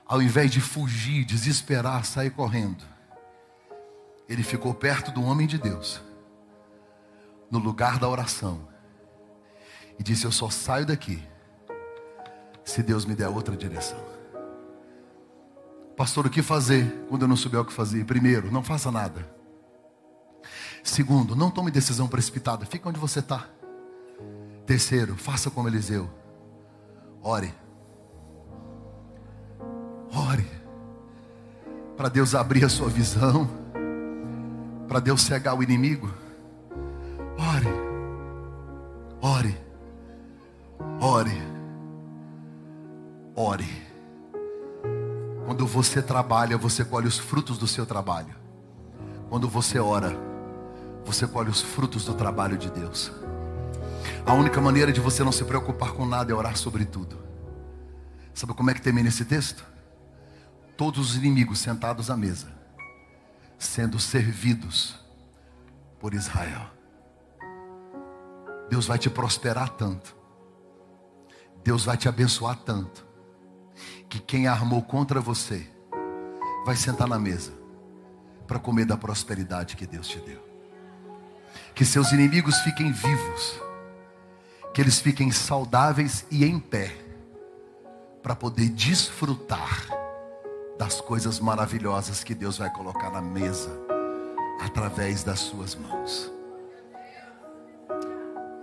ao 0.04 0.20
invés 0.20 0.50
de 0.50 0.60
fugir, 0.60 1.24
desesperar, 1.26 2.04
sair 2.06 2.32
correndo, 2.32 2.84
ele 4.28 4.42
ficou 4.42 4.74
perto 4.74 5.12
do 5.12 5.24
homem 5.24 5.46
de 5.46 5.60
Deus, 5.60 6.02
no 7.52 7.60
lugar 7.60 8.00
da 8.00 8.10
oração, 8.10 8.68
e 10.00 10.02
disse: 10.02 10.26
Eu 10.26 10.32
só 10.32 10.50
saio 10.50 10.88
daqui 10.88 11.22
se 12.66 12.82
Deus 12.82 13.06
me 13.06 13.14
der 13.14 13.28
outra 13.28 13.56
direção. 13.56 14.11
Pastor, 15.96 16.26
o 16.26 16.30
que 16.30 16.42
fazer 16.42 17.06
quando 17.10 17.24
eu 17.24 17.28
não 17.28 17.36
souber 17.36 17.62
o 17.62 17.66
que 17.66 17.74
fazer? 17.74 18.06
Primeiro, 18.06 18.52
não 18.52 18.64
faça 18.64 18.92
nada. 18.92 19.30
Segundo, 20.84 21.36
não 21.36 21.52
tome 21.52 21.70
decisão 21.70 22.08
precipitada. 22.08 22.66
Fica 22.66 22.90
onde 22.90 23.00
você 23.00 23.20
está. 23.20 23.48
Terceiro, 24.66 25.16
faça 25.16 25.52
como 25.52 25.68
Eliseu. 25.68 26.10
Ore. 27.22 27.54
Ore. 30.14 30.48
Para 31.96 32.10
Deus 32.10 32.34
abrir 32.34 32.66
a 32.66 32.70
sua 32.70 32.90
visão. 32.90 33.50
Para 34.88 35.00
Deus 35.00 35.22
cegar 35.22 35.56
o 35.56 35.62
inimigo. 35.62 36.12
Ore. 37.38 37.68
Ore. 39.22 39.58
Ore. 41.00 41.42
Ore. 43.36 43.81
Quando 45.52 45.68
você 45.68 46.02
trabalha, 46.02 46.58
você 46.58 46.86
colhe 46.86 47.10
os 47.10 47.20
frutos 47.20 47.58
do 47.58 47.68
seu 47.68 47.86
trabalho. 47.86 48.34
Quando 49.30 49.50
você 49.50 49.80
ora, 49.80 50.18
você 51.04 51.28
colhe 51.28 51.50
os 51.50 51.62
frutos 51.62 52.06
do 52.06 52.14
trabalho 52.14 52.58
de 52.58 52.70
Deus. 52.70 53.12
A 54.26 54.34
única 54.34 54.62
maneira 54.62 54.94
de 54.94 55.02
você 55.02 55.26
não 55.26 55.32
se 55.34 55.44
preocupar 55.44 55.92
com 55.92 56.06
nada 56.06 56.32
é 56.32 56.34
orar 56.34 56.56
sobre 56.56 56.86
tudo. 56.86 57.18
Sabe 58.34 58.54
como 58.54 58.72
é 58.72 58.74
que 58.74 58.82
termina 58.82 59.10
esse 59.10 59.26
texto? 59.26 59.66
Todos 60.78 61.10
os 61.10 61.18
inimigos 61.18 61.60
sentados 61.60 62.10
à 62.10 62.16
mesa, 62.16 62.48
sendo 63.60 64.00
servidos 64.00 64.96
por 66.00 66.14
Israel. 66.14 66.66
Deus 68.70 68.88
vai 68.88 68.98
te 68.98 69.10
prosperar 69.10 69.68
tanto. 69.68 70.16
Deus 71.62 71.84
vai 71.84 71.98
te 71.98 72.08
abençoar 72.08 72.56
tanto 72.56 73.11
que 74.12 74.20
quem 74.20 74.46
armou 74.46 74.82
contra 74.82 75.22
você 75.22 75.66
vai 76.66 76.76
sentar 76.76 77.08
na 77.08 77.18
mesa 77.18 77.54
para 78.46 78.60
comer 78.60 78.84
da 78.84 78.98
prosperidade 78.98 79.78
que 79.78 79.88
Deus 79.88 80.06
te 80.10 80.20
deu. 80.20 80.46
Que 81.74 81.86
seus 81.86 82.12
inimigos 82.12 82.58
fiquem 82.60 82.92
vivos, 82.92 83.62
que 84.74 84.82
eles 84.82 85.00
fiquem 85.00 85.32
saudáveis 85.32 86.26
e 86.30 86.44
em 86.44 86.60
pé, 86.60 86.94
para 88.22 88.36
poder 88.36 88.68
desfrutar 88.68 89.88
das 90.78 91.00
coisas 91.00 91.40
maravilhosas 91.40 92.22
que 92.22 92.36
Deus 92.36 92.58
vai 92.58 92.70
colocar 92.70 93.12
na 93.12 93.22
mesa 93.22 93.72
através 94.62 95.24
das 95.24 95.40
suas 95.40 95.74
mãos. 95.74 96.30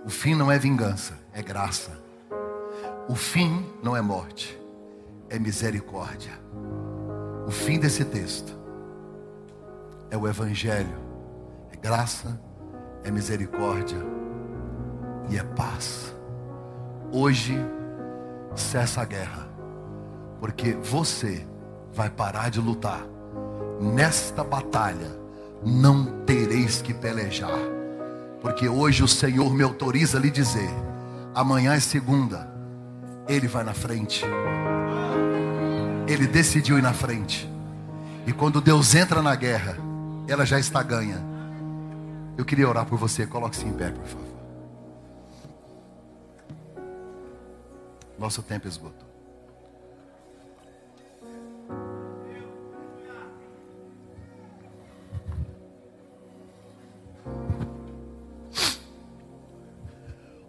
O 0.05 0.11
fim 0.11 0.35
não 0.35 0.51
é 0.51 0.59
vingança, 0.59 1.17
é 1.33 1.41
graça. 1.41 1.99
O 3.07 3.15
fim 3.15 3.67
não 3.81 3.97
é 3.97 4.01
morte 4.01 4.58
é 5.29 5.37
misericórdia. 5.37 6.33
O 7.47 7.51
fim 7.51 7.79
desse 7.79 8.03
texto 8.03 8.57
é 10.09 10.17
o 10.17 10.27
Evangelho, 10.27 10.97
é 11.71 11.77
graça, 11.77 12.39
é 13.03 13.11
misericórdia 13.11 13.99
e 15.29 15.37
é 15.37 15.43
paz. 15.43 16.13
Hoje 17.11 17.57
cessa 18.55 19.01
a 19.01 19.05
guerra, 19.05 19.47
porque 20.39 20.73
você 20.73 21.45
vai 21.93 22.09
parar 22.09 22.49
de 22.49 22.59
lutar. 22.59 23.05
Nesta 23.79 24.43
batalha 24.43 25.17
não 25.63 26.23
tereis 26.25 26.81
que 26.81 26.93
pelejar, 26.93 27.59
porque 28.41 28.67
hoje 28.67 29.03
o 29.03 29.07
Senhor 29.07 29.53
me 29.53 29.63
autoriza 29.63 30.17
a 30.17 30.21
lhe 30.21 30.29
dizer: 30.29 30.69
amanhã 31.33 31.73
é 31.73 31.79
segunda, 31.79 32.51
Ele 33.27 33.47
vai 33.47 33.63
na 33.63 33.73
frente 33.73 34.25
ele 36.09 36.25
decidiu 36.25 36.79
ir 36.79 36.81
na 36.81 36.91
frente. 36.91 37.47
E 38.25 38.33
quando 38.33 38.59
Deus 38.59 38.95
entra 38.95 39.21
na 39.21 39.35
guerra, 39.35 39.77
ela 40.27 40.43
já 40.43 40.59
está 40.59 40.81
ganha. 40.81 41.23
Eu 42.35 42.43
queria 42.43 42.67
orar 42.67 42.85
por 42.85 42.97
você. 42.97 43.27
Coloque-se 43.27 43.65
em 43.65 43.73
pé, 43.73 43.91
por 43.91 44.05
favor. 44.05 44.27
Nosso 48.17 48.41
tempo 48.41 48.67
esgotou. 48.67 49.07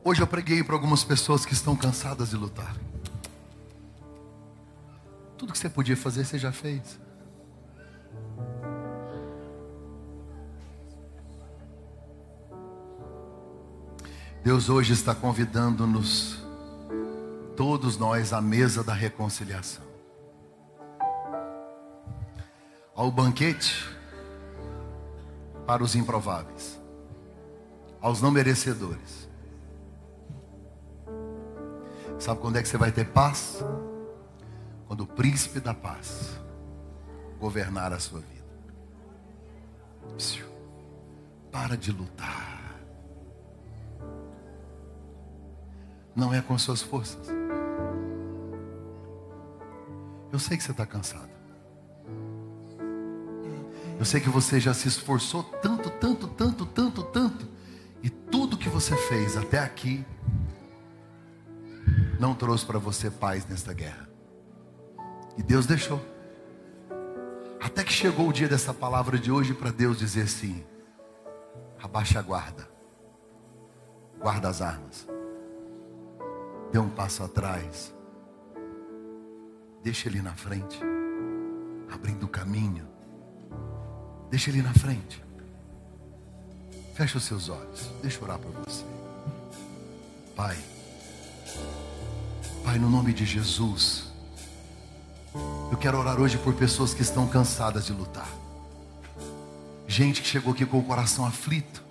Hoje 0.02 0.22
eu 0.22 0.26
preguei 0.26 0.64
para 0.64 0.74
algumas 0.74 1.04
pessoas 1.04 1.44
que 1.44 1.52
estão 1.52 1.76
cansadas 1.76 2.30
de 2.30 2.36
lutar. 2.36 2.74
Tudo 5.40 5.54
que 5.54 5.58
você 5.58 5.70
podia 5.70 5.96
fazer, 5.96 6.26
você 6.26 6.38
já 6.38 6.52
fez. 6.52 7.00
Deus 14.44 14.68
hoje 14.68 14.92
está 14.92 15.14
convidando-nos, 15.14 16.44
todos 17.56 17.96
nós, 17.96 18.34
à 18.34 18.42
mesa 18.42 18.84
da 18.84 18.92
reconciliação. 18.92 19.82
Ao 22.94 23.10
banquete 23.10 23.88
para 25.66 25.82
os 25.82 25.96
improváveis, 25.96 26.78
aos 27.98 28.20
não 28.20 28.30
merecedores. 28.30 29.26
Sabe 32.18 32.40
quando 32.42 32.56
é 32.56 32.62
que 32.62 32.68
você 32.68 32.76
vai 32.76 32.92
ter 32.92 33.06
paz? 33.06 33.64
Quando 34.90 35.02
o 35.02 35.06
príncipe 35.06 35.60
da 35.60 35.72
paz 35.72 36.36
governar 37.38 37.92
a 37.92 38.00
sua 38.00 38.18
vida. 38.18 38.44
Para 41.52 41.76
de 41.76 41.92
lutar. 41.92 42.74
Não 46.12 46.34
é 46.34 46.42
com 46.42 46.58
suas 46.58 46.82
forças. 46.82 47.24
Eu 50.32 50.40
sei 50.40 50.56
que 50.56 50.64
você 50.64 50.72
está 50.72 50.84
cansado. 50.84 51.30
Eu 53.96 54.04
sei 54.04 54.20
que 54.20 54.28
você 54.28 54.58
já 54.58 54.74
se 54.74 54.88
esforçou 54.88 55.44
tanto, 55.44 55.88
tanto, 55.88 56.26
tanto, 56.26 56.66
tanto, 56.66 57.04
tanto. 57.04 57.48
E 58.02 58.10
tudo 58.10 58.58
que 58.58 58.68
você 58.68 58.96
fez 58.96 59.36
até 59.36 59.60
aqui 59.60 60.04
não 62.18 62.34
trouxe 62.34 62.66
para 62.66 62.80
você 62.80 63.08
paz 63.08 63.46
nesta 63.46 63.72
guerra. 63.72 64.09
E 65.40 65.42
Deus 65.42 65.64
deixou. 65.64 65.98
Até 67.58 67.82
que 67.82 67.90
chegou 67.90 68.28
o 68.28 68.32
dia 68.32 68.46
dessa 68.46 68.74
palavra 68.74 69.18
de 69.18 69.32
hoje 69.32 69.54
para 69.54 69.70
Deus 69.70 69.98
dizer 69.98 70.24
assim: 70.24 70.62
abaixa 71.82 72.18
a 72.18 72.22
guarda, 72.22 72.68
guarda 74.20 74.50
as 74.50 74.60
armas, 74.60 75.08
dê 76.70 76.78
um 76.78 76.90
passo 76.90 77.24
atrás, 77.24 77.90
deixa 79.82 80.10
ele 80.10 80.20
na 80.20 80.34
frente, 80.34 80.78
abrindo 81.90 82.24
o 82.24 82.28
caminho, 82.28 82.86
deixa 84.28 84.50
ele 84.50 84.60
na 84.60 84.74
frente. 84.74 85.24
Fecha 86.94 87.16
os 87.16 87.24
seus 87.24 87.48
olhos, 87.48 87.90
deixa 88.02 88.18
eu 88.18 88.24
orar 88.24 88.38
por 88.38 88.52
você. 88.66 88.84
Pai, 90.36 90.58
Pai, 92.62 92.78
no 92.78 92.90
nome 92.90 93.14
de 93.14 93.24
Jesus. 93.24 94.09
Eu 95.70 95.78
quero 95.78 95.98
orar 95.98 96.20
hoje 96.20 96.36
por 96.36 96.52
pessoas 96.54 96.92
que 96.92 97.00
estão 97.00 97.28
cansadas 97.28 97.86
de 97.86 97.92
lutar. 97.92 98.28
Gente 99.86 100.20
que 100.20 100.26
chegou 100.26 100.52
aqui 100.52 100.66
com 100.66 100.80
o 100.80 100.82
coração 100.82 101.24
aflito, 101.24 101.82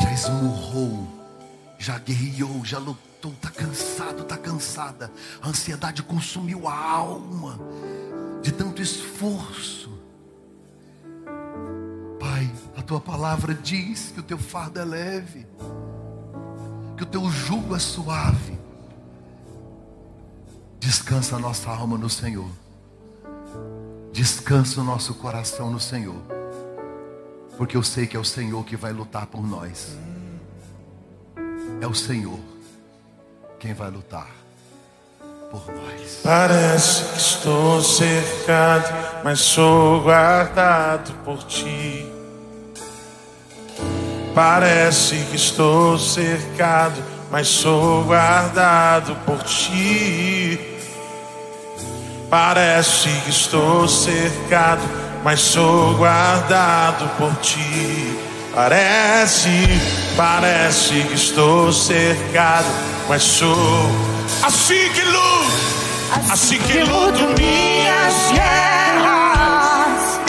já 0.00 0.12
esmurrou, 0.12 1.08
já 1.76 1.98
guerreou, 1.98 2.64
já 2.64 2.78
lutou, 2.78 3.32
está 3.32 3.50
cansado, 3.50 4.22
está 4.22 4.36
cansada. 4.36 5.10
A 5.42 5.48
ansiedade 5.48 6.04
consumiu 6.04 6.68
a 6.68 6.74
alma 6.74 7.58
de 8.40 8.52
tanto 8.52 8.80
esforço. 8.80 9.90
Pai, 12.20 12.48
a 12.76 12.82
tua 12.82 13.00
palavra 13.00 13.54
diz 13.54 14.12
que 14.12 14.20
o 14.20 14.22
teu 14.22 14.38
fardo 14.38 14.78
é 14.78 14.84
leve, 14.84 15.46
que 16.96 17.02
o 17.02 17.06
teu 17.06 17.28
jugo 17.28 17.74
é 17.74 17.78
suave. 17.80 18.59
Descansa 20.80 21.36
a 21.36 21.38
nossa 21.38 21.70
alma 21.70 21.98
no 21.98 22.08
Senhor. 22.08 22.48
Descansa 24.14 24.80
o 24.80 24.84
nosso 24.84 25.12
coração 25.12 25.70
no 25.70 25.78
Senhor. 25.78 26.16
Porque 27.58 27.76
eu 27.76 27.82
sei 27.82 28.06
que 28.06 28.16
é 28.16 28.18
o 28.18 28.24
Senhor 28.24 28.64
que 28.64 28.76
vai 28.76 28.90
lutar 28.90 29.26
por 29.26 29.46
nós. 29.46 29.94
É 31.82 31.86
o 31.86 31.94
Senhor 31.94 32.40
quem 33.58 33.74
vai 33.74 33.90
lutar 33.90 34.26
por 35.50 35.62
nós. 35.66 36.20
Parece 36.24 37.04
que 37.12 37.18
estou 37.18 37.82
cercado, 37.82 39.22
mas 39.22 39.38
sou 39.38 40.00
guardado 40.00 41.12
por 41.26 41.44
ti. 41.44 42.10
Parece 44.34 45.26
que 45.26 45.36
estou 45.36 45.98
cercado, 45.98 47.04
mas 47.30 47.48
sou 47.48 48.02
guardado 48.04 49.14
por 49.26 49.42
ti. 49.42 50.69
Parece 52.30 53.08
que 53.24 53.30
estou 53.30 53.88
cercado, 53.88 54.82
mas 55.24 55.40
sou 55.40 55.96
guardado 55.96 57.10
por 57.18 57.34
ti. 57.40 58.16
Parece, 58.54 59.50
parece 60.16 61.02
que 61.02 61.14
estou 61.14 61.72
cercado, 61.72 62.68
mas 63.08 63.22
sou 63.24 63.90
assim 64.44 64.88
que 64.92 65.02
luto, 65.02 66.30
assim 66.30 66.58
que 66.58 66.78
luto 66.84 67.34
minhas 67.36 68.14
guerras. 68.32 70.20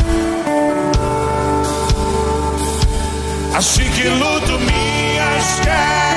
Assim 3.56 3.90
que 3.92 4.08
luto 4.08 4.60
minhas 4.60 5.60
guerras. 5.64 6.11